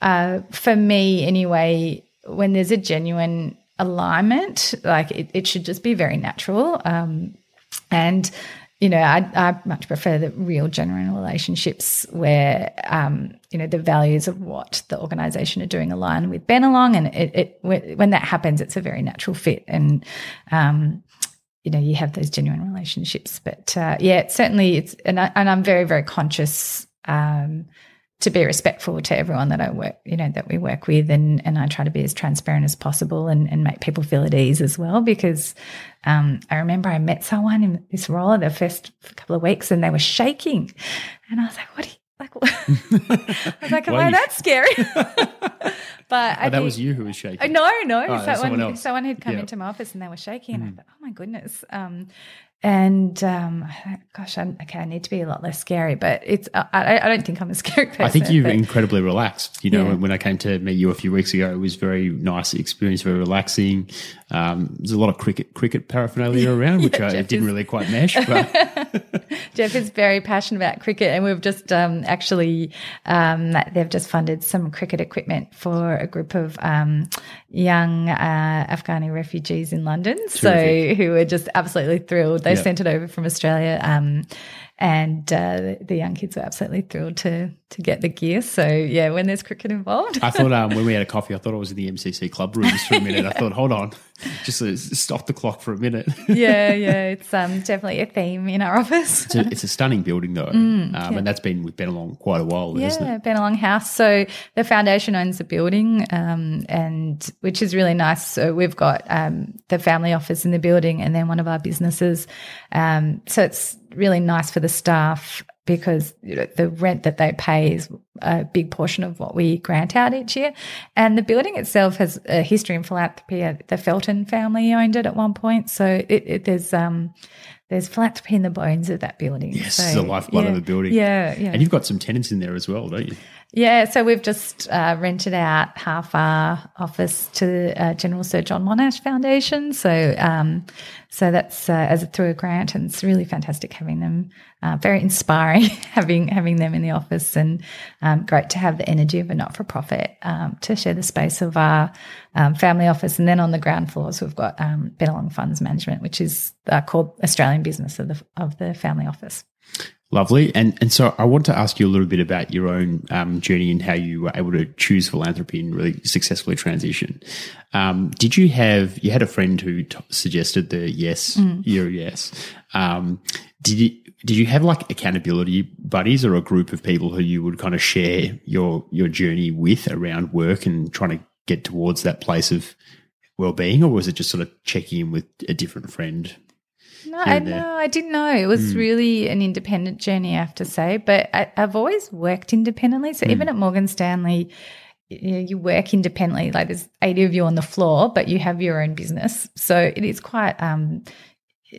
uh, 0.00 0.40
for 0.50 0.74
me, 0.74 1.26
anyway, 1.26 2.02
when 2.26 2.52
there's 2.52 2.70
a 2.70 2.76
genuine 2.76 3.56
alignment, 3.78 4.74
like 4.84 5.10
it, 5.10 5.30
it 5.34 5.46
should 5.46 5.64
just 5.64 5.82
be 5.82 5.94
very 5.94 6.16
natural. 6.16 6.80
Um, 6.84 7.34
and 7.90 8.30
you 8.80 8.88
know, 8.88 8.98
I, 8.98 9.30
I 9.34 9.60
much 9.66 9.86
prefer 9.88 10.16
the 10.16 10.30
real 10.30 10.66
genuine 10.66 11.14
relationships 11.14 12.06
where, 12.10 12.72
um, 12.84 13.34
you 13.50 13.58
know, 13.58 13.66
the 13.66 13.78
values 13.78 14.26
of 14.26 14.40
what 14.40 14.82
the 14.88 14.98
organisation 14.98 15.60
are 15.60 15.66
doing 15.66 15.92
align 15.92 16.30
with 16.30 16.46
Bennelong, 16.46 16.96
and 16.96 17.08
it, 17.08 17.30
it 17.34 17.58
when 17.60 18.10
that 18.10 18.22
happens, 18.22 18.60
it's 18.60 18.76
a 18.76 18.80
very 18.80 19.02
natural 19.02 19.34
fit, 19.34 19.64
and 19.68 20.04
um, 20.50 21.02
you 21.62 21.70
know, 21.70 21.78
you 21.78 21.94
have 21.94 22.14
those 22.14 22.30
genuine 22.30 22.72
relationships. 22.72 23.38
But 23.38 23.76
uh, 23.76 23.98
yeah, 24.00 24.28
certainly 24.28 24.78
it's, 24.78 24.94
and, 25.04 25.20
I, 25.20 25.30
and 25.34 25.50
I'm 25.50 25.62
very 25.62 25.84
very 25.84 26.02
conscious 26.02 26.86
um, 27.04 27.66
to 28.20 28.30
be 28.30 28.44
respectful 28.44 29.00
to 29.00 29.16
everyone 29.16 29.48
that 29.48 29.60
I 29.60 29.70
work, 29.70 29.96
you 30.04 30.16
know, 30.16 30.30
that 30.34 30.48
we 30.48 30.58
work 30.58 30.86
with. 30.86 31.10
And, 31.10 31.44
and 31.46 31.58
I 31.58 31.66
try 31.66 31.84
to 31.84 31.90
be 31.90 32.04
as 32.04 32.12
transparent 32.12 32.64
as 32.64 32.76
possible 32.76 33.28
and, 33.28 33.50
and 33.50 33.64
make 33.64 33.80
people 33.80 34.04
feel 34.04 34.24
at 34.24 34.34
ease 34.34 34.60
as 34.60 34.78
well. 34.78 35.00
Because 35.00 35.54
um, 36.04 36.40
I 36.50 36.56
remember 36.56 36.90
I 36.90 36.98
met 36.98 37.24
someone 37.24 37.62
in 37.62 37.84
this 37.90 38.10
role 38.10 38.36
the 38.36 38.50
first 38.50 38.92
couple 39.16 39.36
of 39.36 39.42
weeks 39.42 39.70
and 39.70 39.82
they 39.82 39.90
were 39.90 39.98
shaking. 39.98 40.72
And 41.30 41.40
I 41.40 41.46
was 41.46 41.56
like, 41.56 41.76
what 41.76 41.86
are 41.86 41.88
you, 41.88 41.96
like, 42.20 42.30
I 43.46 43.56
was 43.62 43.70
like, 43.70 43.88
am 43.88 43.94
I 43.96 44.10
that 44.10 44.32
scary? 44.32 44.74
but 46.08 46.38
oh, 46.42 46.50
that 46.50 46.62
was 46.62 46.78
you 46.78 46.92
who 46.92 47.04
was 47.04 47.16
shaking. 47.16 47.52
No, 47.52 47.70
no, 47.84 48.02
oh, 48.02 48.18
someone, 48.18 48.36
someone, 48.36 48.76
someone, 48.76 49.04
had 49.06 49.22
come 49.22 49.34
yeah. 49.34 49.40
into 49.40 49.56
my 49.56 49.66
office 49.66 49.94
and 49.94 50.02
they 50.02 50.08
were 50.08 50.18
shaking, 50.18 50.56
and 50.56 50.64
I 50.64 50.66
mm. 50.68 50.76
thought, 50.76 50.86
oh 50.90 50.96
my 51.00 51.10
goodness. 51.12 51.64
Um, 51.70 52.08
and 52.62 53.24
um, 53.24 53.66
gosh, 54.12 54.36
I'm, 54.36 54.58
okay, 54.60 54.80
I 54.80 54.84
need 54.84 55.04
to 55.04 55.10
be 55.10 55.22
a 55.22 55.26
lot 55.26 55.42
less 55.42 55.58
scary, 55.58 55.94
but 55.94 56.20
it's 56.26 56.46
I, 56.52 57.00
I 57.02 57.08
don't 57.08 57.24
think 57.24 57.40
I'm 57.40 57.50
a 57.50 57.54
scary 57.54 57.86
person. 57.86 58.02
I 58.02 58.10
think 58.10 58.30
you're 58.30 58.48
incredibly 58.48 59.00
relaxed. 59.00 59.64
You 59.64 59.70
know, 59.70 59.88
yeah. 59.88 59.94
when 59.94 60.12
I 60.12 60.18
came 60.18 60.36
to 60.38 60.58
meet 60.58 60.72
you 60.72 60.90
a 60.90 60.94
few 60.94 61.10
weeks 61.10 61.32
ago, 61.32 61.50
it 61.50 61.56
was 61.56 61.76
very 61.76 62.10
nice 62.10 62.52
experience, 62.52 63.00
very 63.00 63.18
relaxing. 63.18 63.88
Um, 64.30 64.76
there's 64.78 64.92
a 64.92 64.98
lot 64.98 65.08
of 65.08 65.16
cricket 65.16 65.54
cricket 65.54 65.88
paraphernalia 65.88 66.50
around, 66.54 66.82
which 66.82 66.98
yeah, 66.98 67.06
I 67.06 67.22
didn't 67.22 67.46
really 67.46 67.64
quite 67.64 67.90
mesh. 67.90 68.14
But 68.26 69.24
Jeff 69.54 69.74
is 69.74 69.88
very 69.88 70.20
passionate 70.20 70.58
about 70.58 70.80
cricket, 70.80 71.08
and 71.08 71.24
we've 71.24 71.40
just 71.40 71.72
um, 71.72 72.04
actually 72.04 72.72
um, 73.06 73.52
they've 73.72 73.88
just 73.88 74.10
funded 74.10 74.44
some 74.44 74.70
cricket 74.70 75.00
equipment 75.00 75.54
for 75.54 75.96
a 75.96 76.06
group 76.06 76.34
of 76.34 76.58
um, 76.60 77.08
young 77.50 78.08
uh, 78.08 78.66
Afghani 78.70 79.12
refugees 79.12 79.72
in 79.72 79.84
London. 79.84 80.16
So 80.28 80.94
who 80.94 81.10
were 81.10 81.24
just 81.24 81.48
absolutely 81.54 81.98
thrilled. 81.98 82.44
They 82.44 82.54
Yep. 82.54 82.64
sent 82.64 82.80
it 82.80 82.86
over 82.86 83.08
from 83.08 83.24
Australia. 83.26 83.78
Um, 83.82 84.22
and 84.78 85.30
uh, 85.30 85.74
the- 85.82 85.96
young 85.96 86.14
kids 86.14 86.36
were 86.36 86.42
absolutely 86.42 86.80
thrilled 86.82 87.18
to 87.18 87.50
to 87.70 87.82
get 87.82 88.00
the 88.00 88.08
gear. 88.08 88.40
So 88.42 88.66
yeah, 88.66 89.10
when 89.10 89.26
there's 89.26 89.42
cricket 89.44 89.70
involved, 89.70 90.18
I 90.22 90.30
thought 90.30 90.52
um, 90.52 90.70
when 90.74 90.84
we 90.86 90.92
had 90.94 91.02
a 91.02 91.06
coffee, 91.16 91.34
I 91.34 91.38
thought 91.38 91.52
I 91.54 91.58
was 91.58 91.70
in 91.70 91.76
the 91.76 91.88
MCC 91.90 92.30
club 92.32 92.56
rooms 92.56 92.82
for 92.86 92.94
a 92.96 93.00
minute. 93.00 93.26
I 93.26 93.30
thought, 93.30 93.52
hold 93.52 93.70
on, 93.72 93.92
just 94.42 94.60
uh, 94.62 94.74
stop 94.76 95.26
the 95.26 95.32
clock 95.34 95.60
for 95.60 95.72
a 95.74 95.76
minute. 95.78 96.08
yeah, 96.28 96.72
yeah, 96.72 97.08
it's 97.10 97.32
um, 97.34 97.60
definitely 97.60 98.00
a 98.00 98.06
theme 98.06 98.48
in 98.48 98.60
our 98.62 98.76
office. 98.78 99.26
It's 99.26 99.34
a, 99.36 99.40
it's 99.52 99.62
a 99.64 99.68
stunning 99.68 100.02
building, 100.02 100.32
though, 100.34 100.46
um, 100.52 100.94
and 100.94 101.24
that's 101.26 101.38
been 101.40 101.62
we've 101.62 101.76
been 101.76 101.90
along 101.90 102.16
quite 102.16 102.40
a 102.40 102.44
while, 102.44 102.76
isn't 102.78 103.06
Yeah, 103.06 103.16
it? 103.16 103.22
Bennelong 103.22 103.56
House. 103.56 103.90
So 103.94 104.24
the 104.56 104.64
foundation 104.64 105.14
owns 105.14 105.38
the 105.38 105.44
building, 105.44 106.06
um, 106.10 106.64
and 106.70 107.30
which 107.40 107.62
is 107.62 107.74
really 107.74 107.94
nice. 107.94 108.26
So 108.26 108.54
we've 108.54 108.76
got 108.76 109.02
um, 109.08 109.54
the 109.68 109.78
family 109.78 110.12
office 110.12 110.44
in 110.44 110.50
the 110.50 110.58
building, 110.58 111.02
and 111.02 111.14
then 111.14 111.28
one 111.28 111.40
of 111.40 111.48
our 111.48 111.58
businesses. 111.58 112.26
Um, 112.72 113.22
so 113.26 113.42
it's 113.42 113.76
really 113.94 114.20
nice 114.20 114.50
for 114.50 114.60
the 114.60 114.68
staff 114.68 115.44
because 115.66 116.14
you 116.22 116.36
know, 116.36 116.46
the 116.56 116.68
rent 116.68 117.04
that 117.04 117.16
they 117.16 117.32
pay 117.36 117.74
is 117.74 117.88
a 118.22 118.44
big 118.44 118.70
portion 118.70 119.04
of 119.04 119.20
what 119.20 119.34
we 119.34 119.58
grant 119.58 119.96
out 119.96 120.14
each 120.14 120.36
year. 120.36 120.52
And 120.96 121.16
the 121.16 121.22
building 121.22 121.56
itself 121.56 121.96
has 121.96 122.20
a 122.26 122.42
history 122.42 122.76
in 122.76 122.82
philanthropy. 122.82 123.42
Uh, 123.42 123.54
The 123.68 123.76
Felton 123.76 124.24
family 124.26 124.72
owned 124.72 124.96
it 124.96 125.06
at 125.06 125.16
one 125.16 125.34
point, 125.34 125.70
so 125.70 125.86
it, 126.08 126.22
it, 126.26 126.44
there's 126.44 126.72
um, 126.72 127.14
there's 127.70 127.86
philanthropy 127.86 128.34
in 128.34 128.42
the 128.42 128.50
bones 128.50 128.90
of 128.90 129.00
that 129.00 129.18
building. 129.18 129.52
Yes, 129.52 129.76
so, 129.76 129.84
it's 129.84 129.94
the 129.94 130.02
lifeblood 130.02 130.44
of 130.44 130.50
yeah, 130.50 130.54
the 130.56 130.60
building. 130.60 130.92
Yeah, 130.92 131.38
yeah. 131.38 131.50
And 131.52 131.62
you've 131.62 131.70
got 131.70 131.86
some 131.86 132.00
tenants 132.00 132.32
in 132.32 132.40
there 132.40 132.56
as 132.56 132.68
well, 132.68 132.88
don't 132.88 133.08
you? 133.08 133.16
Yeah, 133.52 133.84
so 133.86 134.04
we've 134.04 134.22
just 134.22 134.68
uh, 134.70 134.96
rented 135.00 135.34
out 135.34 135.76
half 135.76 136.14
our 136.14 136.70
office 136.76 137.26
to 137.34 137.80
uh, 137.80 137.94
General 137.94 138.22
Sir 138.22 138.42
John 138.42 138.64
Monash 138.64 139.02
Foundation. 139.02 139.72
So, 139.72 140.14
um, 140.18 140.66
so 141.08 141.32
that's 141.32 141.68
uh, 141.68 141.72
as 141.72 142.04
a, 142.04 142.06
through 142.06 142.30
a 142.30 142.34
grant, 142.34 142.76
and 142.76 142.88
it's 142.88 143.02
really 143.02 143.24
fantastic 143.24 143.72
having 143.72 143.98
them. 143.98 144.30
Uh, 144.62 144.76
very 144.76 145.00
inspiring 145.00 145.62
having 145.92 146.28
having 146.28 146.56
them 146.56 146.74
in 146.74 146.82
the 146.82 146.90
office, 146.90 147.36
and 147.36 147.62
um, 148.02 148.24
great 148.26 148.50
to 148.50 148.58
have 148.58 148.78
the 148.78 148.88
energy 148.88 149.20
of 149.20 149.30
a 149.30 149.34
not 149.34 149.56
for 149.56 149.64
profit 149.64 150.16
um, 150.22 150.56
to 150.62 150.76
share 150.76 150.94
the 150.94 151.02
space 151.02 151.42
of 151.42 151.56
our 151.56 151.92
um, 152.34 152.54
family 152.54 152.86
office. 152.86 153.18
And 153.18 153.28
then 153.28 153.40
on 153.40 153.50
the 153.50 153.58
ground 153.58 153.92
floors, 153.92 154.20
we've 154.20 154.36
got 154.36 154.60
um, 154.60 154.92
Bennelong 154.96 155.32
Funds 155.32 155.60
Management, 155.60 156.02
which 156.02 156.20
is 156.20 156.52
uh, 156.68 156.80
called 156.80 157.18
Australian 157.22 157.62
business 157.62 157.98
of 157.98 158.08
the 158.08 158.22
of 158.36 158.58
the 158.58 158.74
family 158.74 159.06
office. 159.06 159.44
Lovely. 160.12 160.52
And 160.56 160.76
and 160.80 160.92
so 160.92 161.14
I 161.18 161.24
want 161.24 161.46
to 161.46 161.56
ask 161.56 161.78
you 161.78 161.86
a 161.86 161.88
little 161.88 162.06
bit 162.06 162.18
about 162.18 162.52
your 162.52 162.68
own 162.68 163.04
um, 163.10 163.40
journey 163.40 163.70
and 163.70 163.80
how 163.80 163.92
you 163.92 164.22
were 164.22 164.32
able 164.34 164.50
to 164.52 164.64
choose 164.72 165.08
philanthropy 165.08 165.60
and 165.60 165.72
really 165.72 166.00
successfully 166.02 166.56
transition. 166.56 167.20
Um, 167.72 168.10
did 168.18 168.36
you 168.36 168.48
have 168.48 168.98
you 168.98 169.12
had 169.12 169.22
a 169.22 169.26
friend 169.26 169.60
who 169.60 169.84
t- 169.84 169.98
suggested 170.08 170.70
the 170.70 170.90
yes, 170.90 171.38
your 171.62 171.88
yes? 171.88 172.32
Um, 172.74 173.20
did 173.62 173.78
you 173.78 173.99
did 174.24 174.36
you 174.36 174.46
have 174.46 174.62
like 174.62 174.90
accountability 174.90 175.62
buddies 175.78 176.24
or 176.24 176.34
a 176.34 176.40
group 176.40 176.72
of 176.72 176.82
people 176.82 177.10
who 177.10 177.22
you 177.22 177.42
would 177.42 177.58
kind 177.58 177.74
of 177.74 177.82
share 177.82 178.38
your 178.44 178.84
your 178.90 179.08
journey 179.08 179.50
with 179.50 179.88
around 179.88 180.32
work 180.32 180.66
and 180.66 180.92
trying 180.92 181.18
to 181.18 181.24
get 181.46 181.64
towards 181.64 182.02
that 182.02 182.20
place 182.20 182.52
of 182.52 182.74
well 183.38 183.52
being, 183.52 183.82
or 183.82 183.90
was 183.90 184.06
it 184.06 184.12
just 184.12 184.30
sort 184.30 184.42
of 184.42 184.50
checking 184.64 185.00
in 185.00 185.10
with 185.10 185.24
a 185.48 185.54
different 185.54 185.90
friend? 185.90 186.36
No, 187.06 187.18
I 187.18 187.38
no, 187.38 187.76
I 187.76 187.86
didn't 187.86 188.12
know. 188.12 188.30
It 188.30 188.46
was 188.46 188.76
really 188.76 189.28
an 189.28 189.40
independent 189.40 189.98
journey, 189.98 190.36
I 190.36 190.40
have 190.40 190.54
to 190.56 190.66
say. 190.66 190.98
But 190.98 191.30
I, 191.32 191.50
I've 191.56 191.74
always 191.74 192.12
worked 192.12 192.52
independently. 192.52 193.14
So 193.14 193.26
even 193.26 193.48
at 193.48 193.56
Morgan 193.56 193.88
Stanley, 193.88 194.50
you, 195.08 195.32
know, 195.32 195.38
you 195.38 195.58
work 195.58 195.94
independently. 195.94 196.52
Like 196.52 196.68
there's 196.68 196.88
80 197.00 197.24
of 197.24 197.34
you 197.34 197.44
on 197.44 197.54
the 197.54 197.62
floor, 197.62 198.12
but 198.12 198.28
you 198.28 198.38
have 198.38 198.60
your 198.60 198.82
own 198.82 198.94
business. 198.94 199.48
So 199.56 199.92
it 199.96 200.04
is 200.04 200.20
quite. 200.20 200.60
Um, 200.62 201.04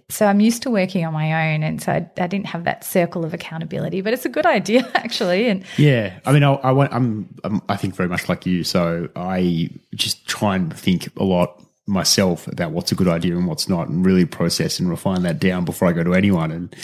so 0.10 0.26
I'm 0.26 0.40
used 0.40 0.64
to 0.64 0.72
working 0.72 1.06
on 1.06 1.14
my 1.14 1.54
own, 1.54 1.64
and 1.64 1.82
so 1.82 1.92
I, 1.92 2.10
I 2.18 2.28
didn't 2.28 2.48
have 2.48 2.64
that 2.64 2.84
circle 2.84 3.26
of 3.26 3.34
accountability. 3.34 4.02
But 4.02 4.14
it's 4.14 4.26
a 4.26 4.30
good 4.30 4.46
idea 4.46 4.90
actually. 4.96 5.48
And 5.48 5.64
Yeah, 5.78 6.20
I 6.26 6.32
mean, 6.32 6.44
I, 6.44 6.54
I 6.54 6.96
I'm, 6.96 7.62
I 7.68 7.76
think 7.78 7.96
very 7.96 8.10
much 8.10 8.30
like 8.30 8.46
you. 8.46 8.64
So 8.64 9.10
I 9.16 9.70
just 9.96 10.28
try 10.28 10.56
and 10.56 10.76
think 10.76 11.10
a 11.18 11.24
lot 11.24 11.62
myself 11.92 12.48
about 12.48 12.72
what's 12.72 12.92
a 12.92 12.96
good 12.96 13.08
idea 13.08 13.36
and 13.36 13.46
what's 13.46 13.68
not, 13.68 13.90
and 13.90 14.06
really 14.06 14.26
process 14.26 14.80
and 14.80 14.90
refine 14.90 15.24
that 15.24 15.40
down 15.40 15.66
before 15.66 15.88
I 15.88 15.92
go 15.92 16.04
to 16.04 16.14
anyone. 16.14 16.52
And 16.52 16.76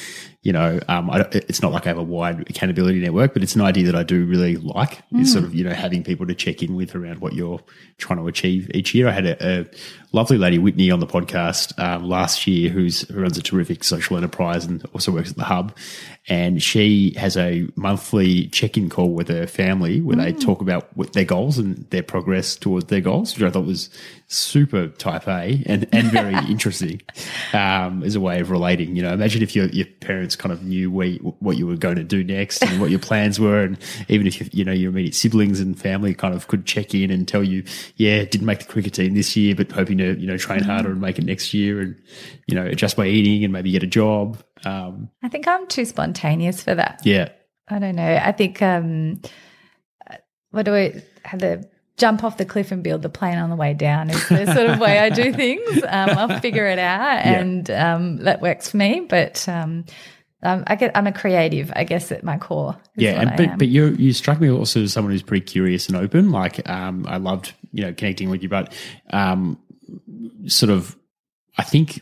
you 0.43 0.53
know, 0.53 0.79
um, 0.87 1.09
I, 1.09 1.25
it's 1.31 1.61
not 1.61 1.71
like 1.71 1.85
I 1.85 1.89
have 1.89 1.97
a 1.97 2.03
wide 2.03 2.49
accountability 2.49 2.99
network, 2.99 3.33
but 3.33 3.43
it's 3.43 3.55
an 3.55 3.61
idea 3.61 3.85
that 3.85 3.95
I 3.95 4.03
do 4.03 4.25
really 4.25 4.55
like. 4.55 5.01
Is 5.13 5.33
sort 5.33 5.43
of 5.43 5.55
you 5.55 5.63
know 5.63 5.73
having 5.73 6.03
people 6.03 6.27
to 6.27 6.35
check 6.35 6.61
in 6.61 6.75
with 6.75 6.95
around 6.95 7.19
what 7.19 7.33
you're 7.33 7.59
trying 7.97 8.19
to 8.19 8.27
achieve 8.27 8.69
each 8.73 8.93
year. 8.93 9.07
I 9.07 9.11
had 9.11 9.25
a, 9.25 9.61
a 9.61 9.65
lovely 10.11 10.37
lady 10.37 10.57
Whitney 10.57 10.91
on 10.91 10.99
the 10.99 11.07
podcast 11.07 11.77
um, 11.79 12.07
last 12.07 12.45
year, 12.47 12.69
who's 12.69 13.07
who 13.09 13.21
runs 13.21 13.37
a 13.37 13.41
terrific 13.41 13.83
social 13.83 14.15
enterprise 14.17 14.65
and 14.65 14.85
also 14.93 15.11
works 15.11 15.31
at 15.31 15.37
the 15.37 15.43
Hub, 15.43 15.75
and 16.27 16.61
she 16.61 17.13
has 17.17 17.37
a 17.37 17.67
monthly 17.75 18.47
check-in 18.47 18.89
call 18.89 19.11
with 19.11 19.29
her 19.29 19.47
family 19.47 20.01
where 20.01 20.17
they 20.17 20.33
talk 20.33 20.59
about 20.61 20.95
what 20.97 21.13
their 21.13 21.23
goals 21.23 21.57
and 21.57 21.89
their 21.89 22.03
progress 22.03 22.57
towards 22.57 22.87
their 22.87 22.99
goals, 22.99 23.33
which 23.33 23.43
I 23.43 23.49
thought 23.49 23.65
was 23.65 23.89
super 24.27 24.89
type 24.89 25.25
A 25.27 25.63
and, 25.65 25.87
and 25.93 26.11
very 26.11 26.35
interesting 26.49 27.01
um, 27.53 28.03
as 28.03 28.15
a 28.15 28.19
way 28.19 28.41
of 28.41 28.51
relating. 28.51 28.97
You 28.97 29.03
know, 29.03 29.13
imagine 29.13 29.41
if 29.41 29.55
your 29.55 29.67
your 29.67 29.85
parents 29.85 30.35
kind 30.35 30.51
of 30.51 30.63
knew 30.63 30.91
where 30.91 31.07
you, 31.07 31.35
what 31.39 31.55
you 31.55 31.65
were 31.65 31.77
going 31.77 31.95
to 31.95 32.03
do 32.03 32.25
next 32.25 32.61
and 32.61 32.81
what 32.81 32.89
your 32.89 32.99
plans 32.99 33.39
were, 33.39 33.63
and 33.63 33.77
even 34.09 34.27
if 34.27 34.41
you, 34.41 34.49
you 34.51 34.65
know 34.65 34.73
your 34.73 34.89
immediate 34.89 35.15
siblings 35.15 35.61
and 35.61 35.79
family 35.79 36.13
kind 36.13 36.33
of 36.33 36.47
could 36.47 36.65
check 36.65 36.93
in 36.93 37.09
and 37.09 37.25
tell 37.25 37.43
you, 37.43 37.63
yeah, 37.95 38.25
didn't 38.25 38.45
make 38.45 38.59
the 38.59 38.65
cricket 38.65 38.95
team 38.95 39.13
this 39.13 39.35
year, 39.37 39.55
but 39.55 39.71
hoping 39.71 39.97
to 39.99 40.19
you 40.19 40.27
know 40.27 40.37
train 40.37 40.61
harder 40.61 40.91
and 40.91 40.99
make 40.99 41.17
it 41.17 41.25
next 41.25 41.53
year, 41.53 41.79
and 41.79 41.95
you 42.47 42.55
know 42.55 42.65
adjust 42.65 42.97
my 42.97 43.05
eating 43.05 43.45
and 43.45 43.53
maybe 43.53 43.71
get 43.71 43.83
a 43.83 43.87
job. 43.87 44.37
Um, 44.65 45.09
I 45.23 45.29
think 45.29 45.47
I'm 45.47 45.67
too 45.67 45.85
spontaneous 45.85 46.61
for 46.61 46.75
that. 46.75 47.01
yeah, 47.03 47.29
I 47.67 47.79
don't 47.79 47.95
know. 47.95 48.19
I 48.21 48.31
think 48.31 48.61
um, 48.61 49.21
what 50.51 50.63
do 50.63 50.75
I 50.75 51.03
have 51.25 51.39
the 51.39 51.69
jump 51.97 52.23
off 52.23 52.37
the 52.37 52.45
cliff 52.45 52.71
and 52.71 52.83
build 52.83 53.01
the 53.01 53.09
plane 53.09 53.37
on 53.37 53.49
the 53.49 53.55
way 53.55 53.73
down 53.73 54.09
is 54.09 54.29
the 54.29 54.45
sort 54.53 54.69
of 54.69 54.79
way 54.79 54.99
I 54.99 55.09
do 55.09 55.33
things. 55.33 55.83
Um, 55.83 56.09
I'll 56.11 56.39
figure 56.39 56.67
it 56.67 56.79
out, 56.79 57.25
and 57.25 57.69
um, 57.71 58.17
that 58.17 58.41
works 58.41 58.71
for 58.71 58.77
me. 58.77 59.01
But 59.01 59.47
um, 59.49 59.85
um, 60.43 60.63
I 60.67 60.75
get 60.75 60.95
I'm 60.95 61.07
a 61.07 61.11
creative, 61.11 61.71
I 61.75 61.83
guess, 61.83 62.11
at 62.11 62.23
my 62.23 62.37
core. 62.37 62.77
yeah, 62.95 63.21
and 63.21 63.35
but 63.35 63.57
but 63.57 63.67
you 63.67 63.87
you 63.97 64.13
struck 64.13 64.39
me 64.39 64.49
also 64.49 64.83
as 64.83 64.93
someone 64.93 65.11
who's 65.11 65.23
pretty 65.23 65.45
curious 65.45 65.87
and 65.87 65.97
open. 65.97 66.31
Like 66.31 66.67
um, 66.69 67.05
I 67.07 67.17
loved 67.17 67.53
you 67.73 67.83
know 67.83 67.93
connecting 67.93 68.29
with 68.29 68.43
you, 68.43 68.49
but 68.49 68.73
um, 69.09 69.59
sort 70.45 70.69
of 70.69 70.95
I 71.57 71.63
think 71.63 72.01